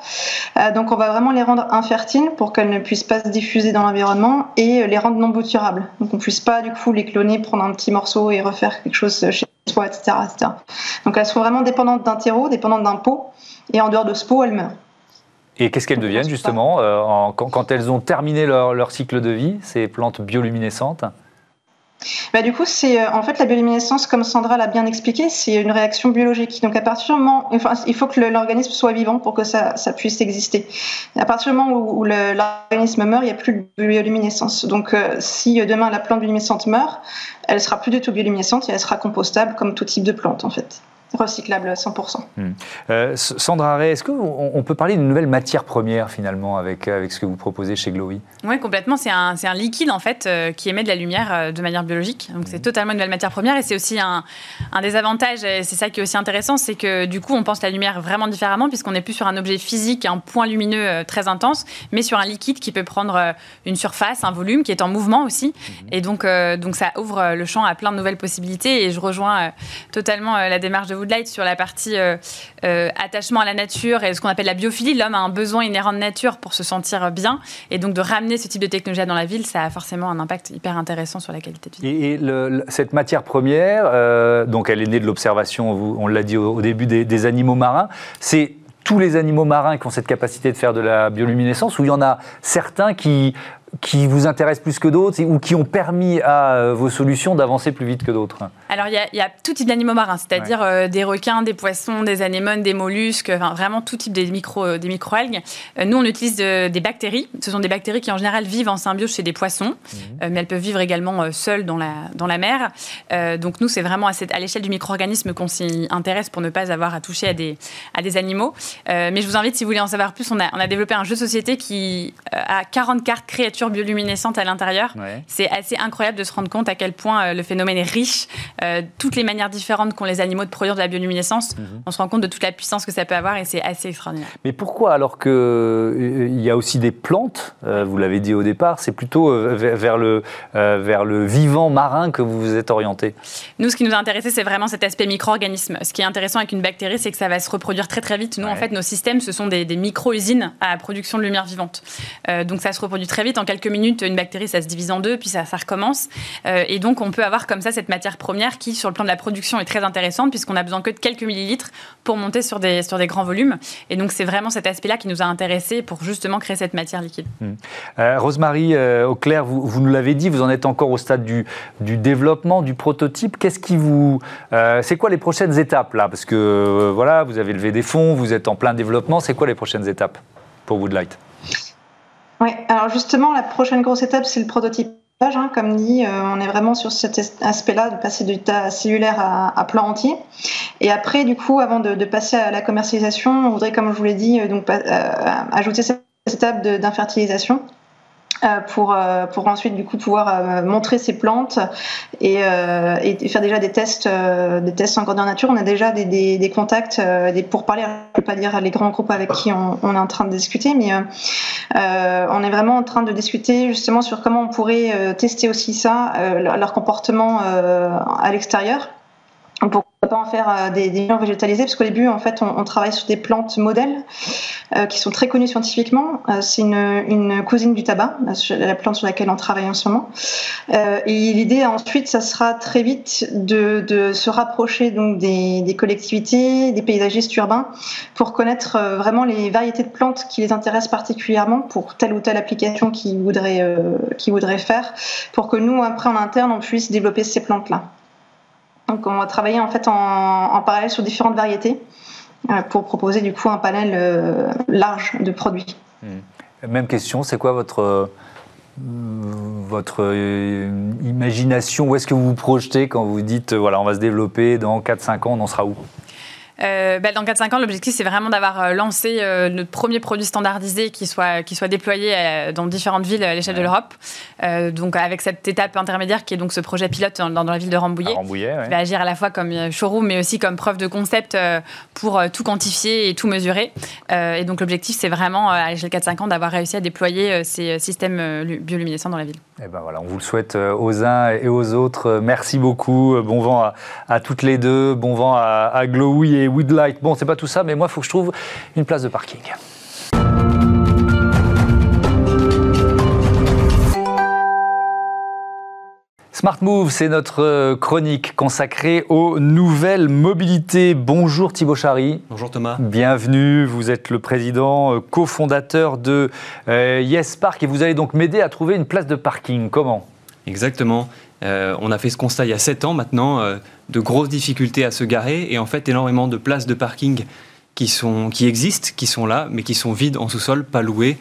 [0.72, 3.84] donc, on va vraiment les rendre infertiles pour qu'elles ne puissent pas se diffuser dans
[3.84, 5.88] l'environnement et les rendre non bouturables.
[6.02, 8.84] Donc, on ne puisse pas du coup les cloner, prendre un petit morceau et refaire
[8.84, 10.52] quelque chose chez soi, etc., etc.
[11.06, 13.32] Donc, elles sont vraiment dépendantes d'un terreau, dépendantes d'un pot.
[13.74, 14.76] Et en dehors de ce pot, elles meurent.
[15.62, 19.88] Et qu'est-ce qu'elles deviennent justement euh, quand, elles ont terminé leur, cycle de vie, ces
[19.88, 21.06] plantes bioluminescentes
[22.34, 25.54] bah, du coup, c'est euh, en fait la bioluminescence, comme Sandra l'a bien expliqué, c'est
[25.62, 26.60] une réaction biologique.
[26.64, 29.76] Donc à partir du moment, enfin, il faut que l'organisme soit vivant pour que ça,
[29.96, 30.68] puisse exister.
[31.16, 34.66] À partir du moment où, l'organisme meurt, il n'y a plus de bioluminescence.
[34.66, 37.02] Donc euh, si demain la plante bioluminescente meurt,
[37.48, 40.44] elle sera plus du tout bioluminescente et elle sera compostable comme tout type de plante
[40.44, 40.82] en fait
[41.14, 42.24] recyclable à 100%.
[42.38, 42.52] Hmm.
[42.90, 47.20] Euh, Sandra Ray, est-ce qu'on peut parler d'une nouvelle matière première finalement avec, avec ce
[47.20, 48.98] que vous proposez chez Glowy Oui, complètement.
[48.98, 51.84] C'est un, un, liquide en fait euh, qui émet de la lumière euh, de manière
[51.84, 52.30] biologique.
[52.34, 52.62] Donc c'est hmm.
[52.62, 54.24] totalement une nouvelle matière première et c'est aussi un,
[54.72, 57.44] un, des avantages, et c'est ça qui est aussi intéressant, c'est que du coup on
[57.44, 60.88] pense la lumière vraiment différemment puisqu'on n'est plus sur un objet physique, un point lumineux
[60.88, 63.34] euh, très intense, mais sur un liquide qui peut prendre
[63.66, 65.50] une surface, un volume qui est en mouvement aussi.
[65.50, 65.88] Hmm.
[65.92, 66.26] Et donc,
[66.60, 69.52] donc ça ouvre le champ à plein de nouvelles possibilités et je rejoins
[69.92, 72.16] totalement la démarche de Woodlight sur la partie euh,
[72.64, 74.94] euh, attachement à la nature et ce qu'on appelle la biophilie.
[74.94, 77.40] L'homme a un besoin inhérent de nature pour se sentir bien.
[77.72, 80.20] Et donc de ramener ce type de technologie dans la ville, ça a forcément un
[80.20, 82.06] impact hyper intéressant sur la qualité de vie.
[82.06, 82.20] Et,
[82.68, 86.86] cette matière première, euh, donc elle est née de l'observation, on l'a dit au, début,
[86.86, 87.90] des, animaux marins.
[88.20, 91.84] C'est tous les animaux marins qui ont cette capacité de faire de la bioluminescence ou
[91.84, 93.34] il y en a certains qui
[93.80, 97.72] qui vous intéressent plus que d'autres ou qui ont permis à euh, vos solutions d'avancer
[97.72, 98.40] plus vite que d'autres?
[98.68, 102.22] Alors, il y, a tout type d'animaux marins, c'est-à-dire euh, des requins, des poissons, des
[102.22, 105.42] anémones, des mollusques, enfin, vraiment tout type des, micro, euh, des microalgues.
[105.86, 107.30] nous, on utilise des bactéries.
[107.42, 110.30] Ce sont des bactéries qui, en général, vivent en symbiose chez des poissons, mhm.
[110.32, 112.72] mais elles peuvent vivre également seules dans la, dans la mer.
[113.40, 116.72] donc, nous, c'est vraiment à, à l'échelle du micro-organisme qu'on s'y intéresse pour ne pas
[116.72, 117.58] avoir à toucher à des,
[117.94, 118.54] à des animaux.
[118.88, 120.94] mais je vous invite, si vous voulez en savoir plus, on a, on a développé
[120.94, 124.94] un jeu de société qui a 40 cartes créatures bioluminescentes à l'intérieur.
[125.28, 128.28] C'est assez incroyable de se rendre compte à quel point euh, le phénomène est riche.
[128.64, 131.84] Euh, toutes les manières différentes qu'ont les animaux de produire de la bioluminescence, mhm.
[131.86, 133.90] on se rend compte de toute la puissance que ça peut avoir et c'est assez
[133.90, 134.30] extraordinaire.
[134.46, 138.80] Mais pourquoi alors qu'il euh, y a aussi des plantes, vous l'avez dit au départ,
[138.80, 143.16] c'est plutôt vers, le, vers le vivant marin que vous vous êtes orienté?
[143.60, 145.78] Nous, ce qui nous a intéressé, c'est vraiment cet aspect micro-organisme.
[145.82, 148.18] Ce qui est intéressant avec une bactérie, c'est que ça va se reproduire très très
[148.18, 148.38] vite.
[148.38, 151.84] Nous, en fait, nos systèmes, ce sont des, des micro-usines à production de lumière vivante.
[152.46, 155.00] donc ça se reproduit très vite en quelques minutes, une bactérie, ça se divise en
[155.02, 156.08] deux, puis ça, recommence.
[156.46, 159.04] Euh, et donc, on peut avoir comme ça cette matière première qui, sur le plan
[159.04, 161.70] de la production, est très intéressante, puisqu'on a besoin que de quelques millilitres
[162.06, 163.58] pour monter sur des, sur des grands volumes.
[163.90, 167.02] Et donc, c'est vraiment cet aspect-là qui nous a intéressés pour justement créer cette matière
[167.02, 167.26] liquide.
[167.42, 167.52] Mmh.
[168.00, 171.26] Euh, Rosemary euh, Auclair, vous, vous, nous l'avez dit, vous en êtes encore au stade
[171.26, 171.46] du,
[171.82, 173.38] du développement, du prototype.
[173.38, 174.20] Qu'est-ce qui vous.
[174.82, 176.08] c'est quoi les prochaines étapes là?
[176.08, 179.20] Parce que voilà, vous avez levé des fonds, vous êtes en plein développement.
[179.20, 180.18] C'est quoi les prochaines étapes
[180.66, 181.18] pour Woodlight?
[182.42, 184.98] Oui, alors justement, la prochaine grosse étape, c'est le prototypage.
[185.22, 189.20] Hein, comme dit, euh, on est vraiment sur cet aspect-là de passer du tas cellulaire
[189.20, 190.16] à, plan entier.
[190.80, 194.04] Et après, du coup, avant de, passer à la commercialisation, on voudrait, comme je vous
[194.04, 194.82] l'ai dit, euh, donc, euh,
[195.52, 197.62] ajouter cette étape d'infertilisation
[198.68, 201.60] pour, euh, pour ensuite du coup pouvoir euh, montrer ces plantes
[202.20, 205.50] et, et, faire déjà des tests des tests en grandeur nature.
[205.52, 208.72] On a déjà des, des, des contacts des pourparlers je ne peux pas dire les
[208.72, 210.92] grands groupes avec qui on, on est en train de discuter mais
[211.76, 216.14] on est vraiment en train de discuter justement sur comment on pourrait tester aussi ça
[216.40, 218.90] leur comportement à l'extérieur
[219.72, 222.92] pour pas en faire euh, des, des végétalisés parce qu'au début en fait on, travaille
[222.92, 224.04] sur des plantes modèles
[224.76, 226.22] euh, qui sont très connues scientifiquement.
[226.28, 228.18] Euh, c'est une, cousine du tabac
[228.50, 230.10] la plante sur laquelle on travaille en ce moment.
[230.70, 236.82] Et l'idée ensuite ça sera très vite de, se rapprocher donc des, des, collectivités des
[236.82, 237.68] paysagistes urbains
[238.14, 242.38] pour connaître vraiment les variétés de plantes qui les intéressent particulièrement pour telle ou telle
[242.38, 243.66] application qu'ils voudraient,
[244.18, 244.94] qu'ils voudraient faire
[245.32, 247.84] pour que nous après en interne on puisse développer ces plantes là
[248.92, 251.82] donc on va travailler en fait en, parallèle sur différentes variétés
[252.50, 255.78] euh, pour proposer du coup un panel euh, large de produits.
[256.04, 256.68] Hmm.
[256.68, 258.12] Même question, c'est quoi votre euh,
[258.78, 260.14] votre
[261.04, 261.88] imagination?
[261.88, 264.80] Où est-ce que vous vous projetez quand vous dites voilà on va se développer dans
[264.82, 265.76] 4-5 ans, on en sera où?
[266.62, 271.08] Euh, bah, Dans 4-5 ans, l'objectif, c'est vraiment d'avoir lancé notre premier produit standardisé qui
[271.08, 273.94] soit, qui soit déployé dans différentes villes à l'échelle de l'Europe.
[274.72, 277.70] donc, avec cette étape intermédiaire qui est donc ce projet pilote dans, dans la ville
[277.70, 278.14] de Rambouillet.
[278.14, 281.38] Rambouillet Qui va agir à la fois comme showroom, mais aussi comme preuve de concept
[281.94, 283.72] pour tout quantifier et tout mesurer.
[284.10, 288.44] et donc, l'objectif, c'est vraiment, à l'échelle 4-5 ans, d'avoir réussi à déployer ces systèmes
[288.62, 289.38] bioluminescents dans la ville.
[289.60, 292.20] Et eh ben voilà, on vous le souhaite aux uns et aux autres.
[292.24, 293.16] Merci beaucoup.
[293.22, 293.72] Bon vent
[294.08, 294.96] à, toutes les deux.
[294.96, 296.98] Bon vent à, à et Woodlight.
[297.02, 298.32] Bon, c'est pas tout ça, mais moi, il faut que je trouve
[298.76, 299.42] une place de parking.
[306.42, 310.96] Smart Move, c'est notre euh, chronique consacrée aux nouvelles mobilités.
[310.96, 312.20] Bonjour Thibaut Chary.
[312.32, 312.78] Bonjour Thomas.
[312.80, 316.32] Bienvenue, vous êtes le président euh, cofondateur de
[316.68, 319.70] euh, Yes Park et vous allez donc m'aider à trouver une place de parking.
[319.70, 320.08] Comment?
[320.48, 321.10] Exactement.
[321.42, 323.42] On a fait ce constat il y a 7 ans maintenant,
[323.90, 327.26] de grosses difficultés à se garer et en fait énormément de places de parking
[327.76, 331.18] qui, sont, qui existent, qui sont là, mais qui sont vides en sous-sol, pas louées,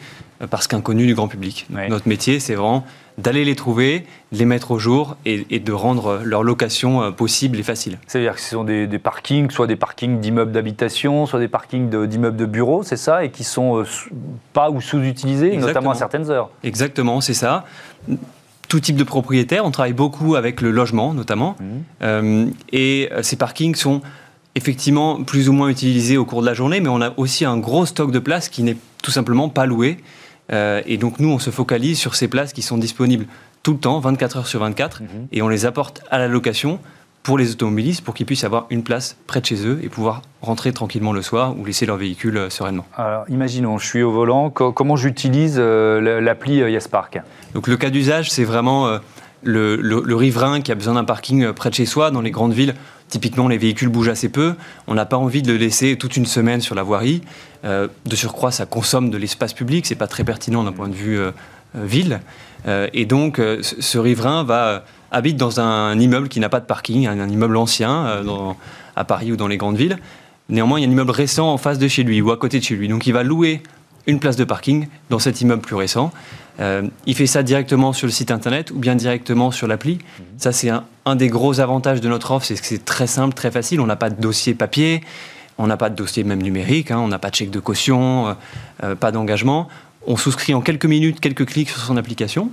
[0.49, 1.67] parce qu'inconnues du grand public.
[1.89, 2.85] Notre métier, c'est vraiment
[3.17, 7.59] d'aller les trouver, de les mettre au jour et, de rendre leur location euh, possible
[7.59, 7.99] et facile.
[8.07, 12.37] C'est-à-dire que ce sont des, parkings, soit des parkings d'immeubles d'habitation, soit des parkings d'immeubles
[12.37, 13.85] de, bureaux, c'est ça, et qui sont euh,
[14.53, 16.49] pas ou sous-utilisés, notamment à certaines heures.
[16.63, 17.65] Exactement, c'est ça.
[18.71, 21.65] Tout type de propriétaires, on travaille beaucoup avec le logement notamment, mmh.
[22.03, 24.01] euh, et ces parkings sont
[24.55, 27.57] effectivement plus ou moins utilisés au cours de la journée, mais on a aussi un
[27.57, 29.97] gros stock de places qui n'est tout simplement pas loué.
[30.51, 33.25] Euh, et donc nous, on se focalise sur ces places qui sont disponibles
[33.63, 35.07] tout le temps, 24 heures sur 24, mhm.
[35.31, 36.79] et on les apporte à la location
[37.23, 40.21] pour les automobilistes pour qu'ils puissent avoir une place près de chez eux et pouvoir
[40.41, 42.85] rentrer tranquillement le soir ou laisser leur véhicule euh, sereinement.
[42.95, 47.21] Alors imaginons, je suis au volant, comment j'utilise euh, l'appli YesPark
[47.53, 48.99] Donc le cas d'usage, c'est vraiment
[49.43, 52.75] le, riverain qui a besoin d'un parking près de chez soi dans les grandes villes.
[53.11, 54.55] Typiquement, les véhicules bougent assez peu.
[54.87, 57.21] On n'a pas envie de le laisser toute une semaine sur la voirie.
[57.65, 59.85] Euh, de surcroît, ça consomme de l'espace public.
[59.85, 61.31] C'est pas très pertinent d'un point de vue euh,
[61.75, 62.21] euh, ville.
[62.93, 67.29] et donc, ce riverain va habite dans un immeuble qui n'a pas de parking, un,
[67.29, 68.23] immeuble ancien
[68.95, 69.97] à Paris ou dans les grandes villes.
[70.49, 72.59] Néanmoins, il y a un immeuble récent en face de chez lui ou à côté
[72.59, 72.87] de chez lui.
[72.87, 73.61] Donc, il va louer
[74.07, 76.11] une place de parking dans cet immeuble plus récent.
[76.59, 79.99] Euh, il fait ça directement sur le site internet ou bien directement sur l'appli.
[80.37, 83.51] Ça, c'est un, des gros avantages de notre offre, c'est que c'est très simple, très
[83.51, 83.79] facile.
[83.79, 85.01] On n'a pas de dossier papier,
[85.57, 86.99] on n'a pas de dossier même numérique, hein.
[86.99, 88.33] on n'a pas de chèque de caution, euh,
[88.83, 89.67] euh, pas d'engagement.
[90.05, 92.51] On souscrit en quelques minutes, quelques clics sur son application.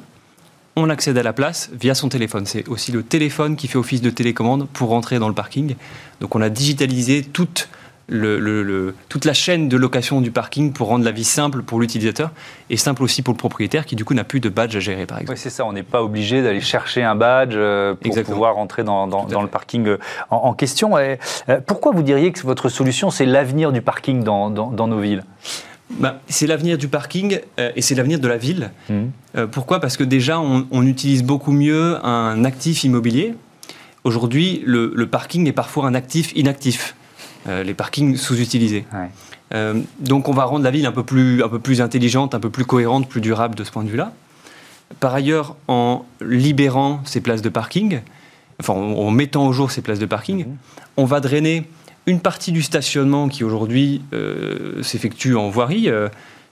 [0.80, 2.46] On accède à la place via son téléphone.
[2.46, 5.74] C'est aussi le téléphone qui fait office de télécommande pour rentrer dans le parking.
[6.20, 7.68] Donc on a digitalisé toute
[8.06, 12.30] le, toute la chaîne de location du parking pour rendre la vie simple pour l'utilisateur
[12.70, 15.04] et simple aussi pour le propriétaire qui du coup n'a plus de badge à gérer
[15.04, 15.32] par exemple.
[15.32, 18.84] Oui c'est ça, on n'est pas obligé d'aller chercher un badge euh, pour pouvoir rentrer
[18.84, 19.98] dans, le parking euh,
[20.30, 20.96] en, question.
[20.96, 21.16] Euh,
[21.66, 25.24] pourquoi vous diriez que votre solution c'est l'avenir du parking dans, nos villes?
[25.90, 28.70] Bah, c'est l'avenir du parking et c'est l'avenir de la ville.
[28.90, 29.46] Mmh.
[29.50, 29.80] pourquoi?
[29.80, 33.34] Parce que déjà, on, utilise beaucoup mieux un actif immobilier.
[34.04, 36.94] Aujourd'hui, le, parking est parfois un actif inactif.
[37.46, 38.84] Euh, les parkings sous-utilisés.
[39.54, 42.40] Euh, donc on va rendre la ville un peu, plus, un peu plus intelligente, un
[42.40, 44.12] peu plus cohérente, plus durable de ce point de vue-là.
[45.00, 48.00] Par ailleurs, en libérant ces places de parking,
[48.60, 50.56] enfin en, mettant au jour ces places de parking, mhm.
[50.96, 51.64] on va drainer
[52.08, 55.90] une partie du stationnement qui aujourd'hui euh, s'effectue en voirie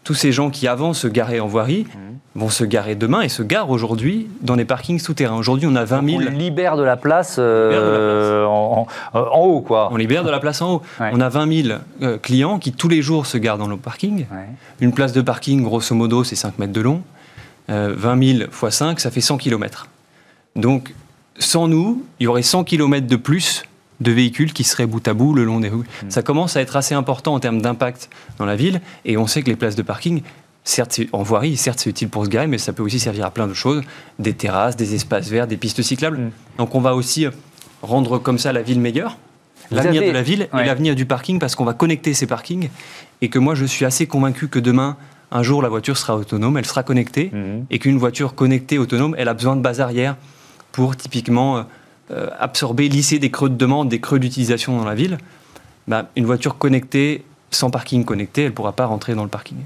[0.06, 2.38] tous ces gens qui avant se garaient en voirie mmh.
[2.38, 5.36] vont se garer demain et se garent aujourd'hui dans les parkings souterrains.
[5.36, 6.22] Aujourd'hui, on a 20 000.
[6.24, 9.88] On libère de la place, euh, En, haut, quoi.
[9.90, 10.82] On libère de la place en haut.
[11.00, 14.26] On a 20 000 euh, clients qui tous les jours se garent dans nos parkings.
[14.80, 17.02] Une place de parking, grosso modo, c'est 5 mètres de long.
[17.68, 19.88] 20 000 x 5, ça fait 100 km.
[20.54, 20.94] Donc,
[21.36, 23.64] sans nous, il y aurait 100 km de plus
[24.00, 25.78] de véhicules qui seraient bout à bout le long des rues.
[25.78, 26.10] Mm.
[26.10, 29.42] Ça commence à être assez important en termes d'impact dans la ville, et on sait
[29.42, 30.22] que les places de parking,
[30.64, 33.30] certes en voirie, certes c'est utile pour se garer, mais ça peut aussi servir à
[33.30, 33.82] plein de choses,
[34.18, 36.18] des terrasses, des espaces verts, des pistes cyclables.
[36.18, 36.30] Mm.
[36.58, 37.26] Donc on va aussi
[37.82, 39.18] rendre comme ça la ville meilleure,
[39.70, 42.68] l'avenir de la ville et l'avenir du parking, parce qu'on va connecter ces parkings,
[43.22, 44.96] et que moi je suis assez convaincu que demain,
[45.32, 47.66] un jour la voiture sera autonome, elle sera connectée, mm.
[47.70, 50.16] et qu'une voiture connectée autonome, elle a besoin de base arrière
[50.72, 51.64] pour typiquement
[52.10, 55.18] euh, absorber, lisser des creux de demande, des creux d'utilisation dans la ville,
[55.88, 59.56] bah, une voiture connectée, sans parking connecté, elle ne pourra pas rentrer dans le parking.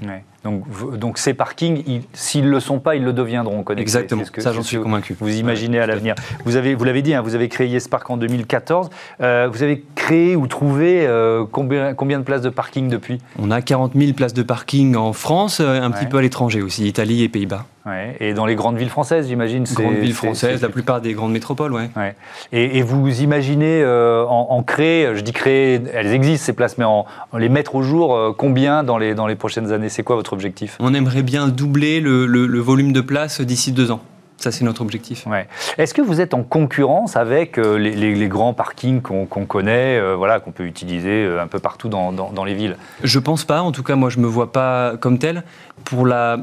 [0.43, 0.63] Donc,
[0.97, 3.81] donc ces parkings, s'ils ne le sont pas, ils le deviendront connectés.
[3.81, 5.15] Exactement, que, ça j'en suis convaincu.
[5.19, 6.15] Vous imaginez à l'avenir.
[6.45, 8.89] Vous, avez, vous l'avez dit, hein, vous avez créé YesPark en 2014.
[9.21, 13.19] Euh, vous avez créé ou trouvé euh, combien, combien de places de parking depuis?
[13.37, 16.87] On a 40 000 places de parking en France, un petit peu à l'étranger aussi,
[16.87, 17.65] Italie et Pays-Bas.
[17.85, 18.15] Ouais.
[18.19, 21.73] Et dans les grandes villes françaises, j'imagine Grandes villes françaises, la plupart des grandes métropoles,
[21.73, 21.89] ouais.
[21.95, 22.15] ouais.
[22.51, 26.85] Et, et, vous imaginez en, en, créer, je dis créer, elles existent ces places, mais
[26.85, 29.89] en, en les mettre au jour, combien dans les, dans les prochaines années?
[29.89, 30.77] C'est quoi votre objectif?
[30.79, 34.01] On aimerait bien doubler le, le, le volume de places d'ici deux ans.
[34.41, 35.27] Ça, c'est notre objectif.
[35.27, 35.47] Ouais.
[35.77, 39.45] Est-ce que vous êtes en concurrence avec euh, les, les, les, grands parkings qu'on qu
[39.45, 42.75] connaît, euh, voilà, qu'on peut utiliser euh, un peu partout dans, dans, dans, les villes?
[43.03, 43.61] Je pense pas.
[43.61, 45.43] En tout cas, moi, je me vois pas comme tel.
[45.85, 46.37] Pour la,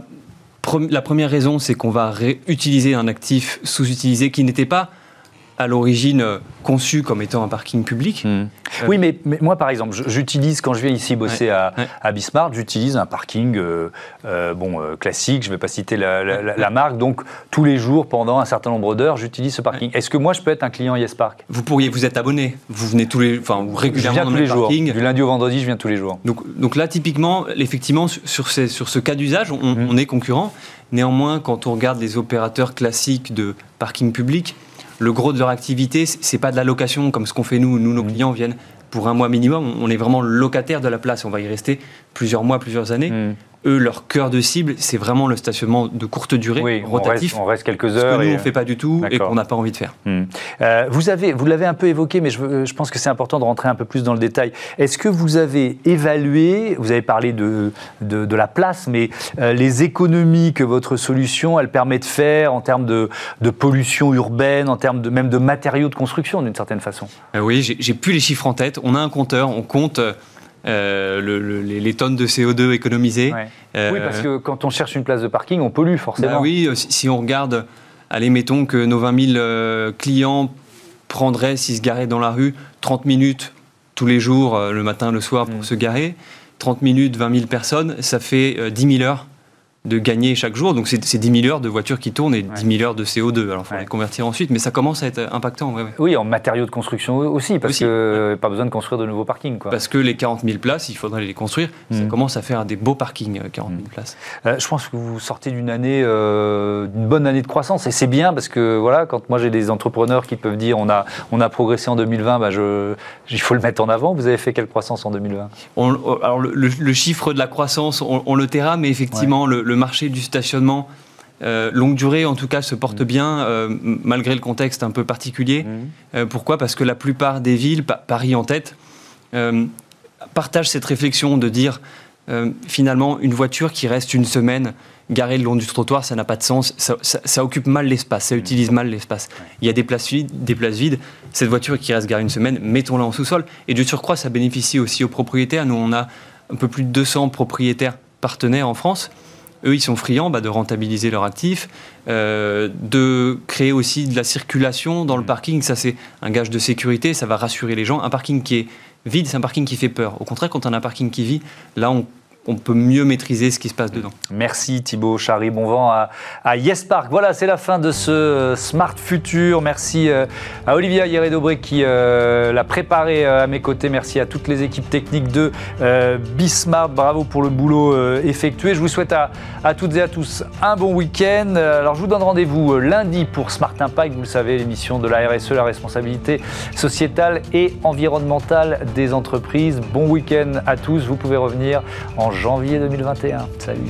[0.91, 4.91] la première raison, c'est qu'on va réutiliser un actif sous-utilisé qui n'était pas
[5.59, 6.25] à l'origine
[6.63, 8.25] conçu comme étant un parking public.
[8.25, 8.29] Mmh.
[8.29, 11.75] Euh, oui, mais, mais, moi, par exemple, j'utilise, quand je viens ici bosser ouais, à,
[11.77, 11.89] ouais.
[12.01, 13.89] à, Bismarck, j'utilise un parking euh,
[14.25, 17.65] euh, bon, classique, je ne vais pas citer la, la, la, la, marque, donc tous
[17.65, 19.91] les jours, pendant un certain nombre d'heures, j'utilise ce parking.
[19.95, 22.89] Est-ce que moi, je peux être un client YesPark Vous pourriez, vous êtes abonné, vous
[22.89, 24.93] venez tous les, enfin, régulièrement je viens tous les jours, parking.
[24.93, 26.19] du lundi au vendredi, je viens tous les jours.
[26.25, 29.89] Donc, donc là, typiquement, effectivement, sur, ces, sur ce cas d'usage, on, mmh.
[29.91, 30.53] on est concurrent.
[30.93, 34.55] Néanmoins, quand on regarde les opérateurs classiques de parking public,
[34.99, 37.79] le gros de leur activité, c'est pas de la location comme ce qu'on fait nous.
[37.79, 38.57] Nous, nos clients viennent
[38.91, 39.75] pour un mois minimum.
[39.81, 41.25] On est vraiment locataire de la place.
[41.25, 41.79] On va y rester
[42.15, 43.11] plusieurs mois, plusieurs années.
[43.11, 43.37] Mmh.
[43.67, 47.35] Eux, leur cœur de cible, c'est vraiment le stationnement de courte durée, oui, rotatif.
[47.35, 48.15] On reste, on reste quelques heures.
[48.15, 49.77] Ce que nous, on ne fait pas du tout et qu'on n'a pas envie de
[49.77, 49.95] faire.
[50.05, 50.23] Mmh.
[50.61, 53.39] Euh, vous avez, vous l'avez un peu évoqué, mais je, je pense que c'est important
[53.39, 54.53] de rentrer un peu plus dans le détail.
[54.79, 59.53] Est-ce que vous avez évalué, vous avez parlé de, de, de la place, mais euh,
[59.53, 63.09] les économies que votre solution, elle permet de faire en termes de,
[63.41, 67.09] de pollution urbaine, en termes de, même de matériaux de construction, d'une certaine façon?
[67.35, 68.79] Euh, Oui, j'ai plus les chiffres en tête.
[68.83, 70.01] On a un compteur, on compte
[70.67, 73.33] euh, le, le, les, tonnes de CO2 économisées.
[73.33, 73.49] Ouais.
[73.77, 76.33] Euh, oui, parce que quand on cherche une place de parking, on pollue forcément.
[76.33, 77.67] Bah oui, si, si, on regarde,
[78.11, 80.53] allez, mettons que nos 20 000 euh, clients
[81.07, 83.53] prendraient, s'ils se garaient dans la rue, 30 minutes
[83.95, 85.65] tous les jours, euh, le matin, le soir, pour mmh.
[85.65, 86.15] se garer.
[86.59, 89.27] 30 minutes, 20 000 personnes, ça fait 10 000 heures
[89.85, 90.75] de gagner chaque jour.
[90.75, 92.55] Donc c'est 10 000 heures de voitures qui tournent et ouais.
[92.55, 93.51] 10 000 heures de CO2.
[93.51, 93.81] Alors il faut ouais.
[93.81, 95.73] les convertir ensuite, mais ça commence à être impactant.
[95.73, 99.07] Ouais, oui, en matériaux de construction aussi, parce aussi, que pas besoin de construire de
[99.07, 99.59] nouveaux parkings.
[99.59, 99.71] Quoi.
[99.71, 101.69] Parce que les 40 000 places, il faudrait les construire.
[101.91, 101.97] Mmh.
[101.97, 103.85] Ça commence à faire des beaux parkings, 40 000 mmh.
[103.89, 104.17] places.
[104.47, 107.91] Euh, je pense que vous sortez d'une année, euh, d'une bonne année de croissance, et
[107.91, 111.05] c'est bien parce que voilà, quand moi j'ai des entrepreneurs qui peuvent dire on a,
[111.33, 112.95] on a progressé en 2020, bah je,
[113.31, 114.15] il faut le mettre en avant.
[114.15, 117.47] Vous avez fait quelle croissance en 2020 on, Alors le, le, le, chiffre de la
[117.47, 120.89] croissance, on, on le taira, mais effectivement le, le marché du stationnement
[121.43, 123.05] euh, longue durée, en tout cas, se porte mmh.
[123.05, 125.63] bien, euh, malgré le contexte un peu particulier.
[125.63, 125.69] Mmh.
[126.17, 126.59] Euh, pourquoi?
[126.59, 128.75] Parce que la plupart des villes, Paris en tête,
[130.35, 131.83] partagent cette réflexion de dire,
[132.67, 134.73] finalement, une voiture qui reste une semaine
[135.11, 137.87] garée le long du trottoir, ça n'a pas de sens, ça, ça, ça occupe mal
[137.87, 139.29] l'espace, ça utilise mal l'espace.
[139.61, 140.99] Il y a des places, vides, des places vides,
[141.33, 143.45] cette voiture qui reste garée une semaine, mettons-la en sous-sol.
[143.69, 145.67] Et de surcroît, ça bénéficie aussi aux propriétaires.
[145.67, 146.09] Nous, on a
[146.51, 149.11] un peu plus de 200 propriétaires partenaires en France
[149.65, 151.69] eux, ils sont friands bah, de rentabiliser leur actif,
[152.09, 155.63] euh, de créer aussi de la circulation dans le parking.
[155.63, 158.01] Ça, c'est un gage de sécurité, ça va rassurer les gens.
[158.01, 158.67] Un parking qui est
[159.07, 160.21] vide, c'est un parking qui fait peur.
[160.21, 161.41] Au contraire, quand on a un parking qui vit,
[161.77, 162.07] là, on
[162.49, 164.09] on peut mieux maîtriser ce qui se passe dedans.
[164.33, 166.09] Merci Thibaut Chary, bon vent à,
[166.45, 167.09] à Yes Park.
[167.11, 169.61] Voilà, c'est la fin de ce euh, Smart Future.
[169.61, 170.25] Merci euh,
[170.67, 173.91] à Olivia Hieré-Dobré qui euh, l'a préparé à mes côtés.
[173.91, 176.89] Merci à toutes les équipes techniques de euh, Bismart.
[176.89, 178.75] Bravo pour le boulot effectué.
[178.75, 179.31] Je vous souhaite à,
[179.63, 181.55] à, toutes et à tous un bon week-end.
[181.55, 184.15] Alors, je vous donne rendez-vous lundi pour Smart Impact.
[184.15, 186.41] Vous le savez, l'émission de la RSE, la responsabilité
[186.75, 189.83] sociétale et environnementale des entreprises.
[189.93, 191.07] Bon week-end à tous.
[191.07, 191.83] Vous pouvez revenir
[192.17, 193.49] en janvier 2021.
[193.59, 193.81] Salut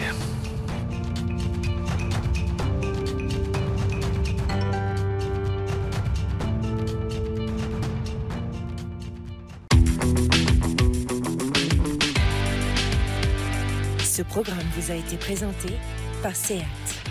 [14.03, 15.69] Ce programme vous a été présenté
[16.23, 17.08] par SEAT.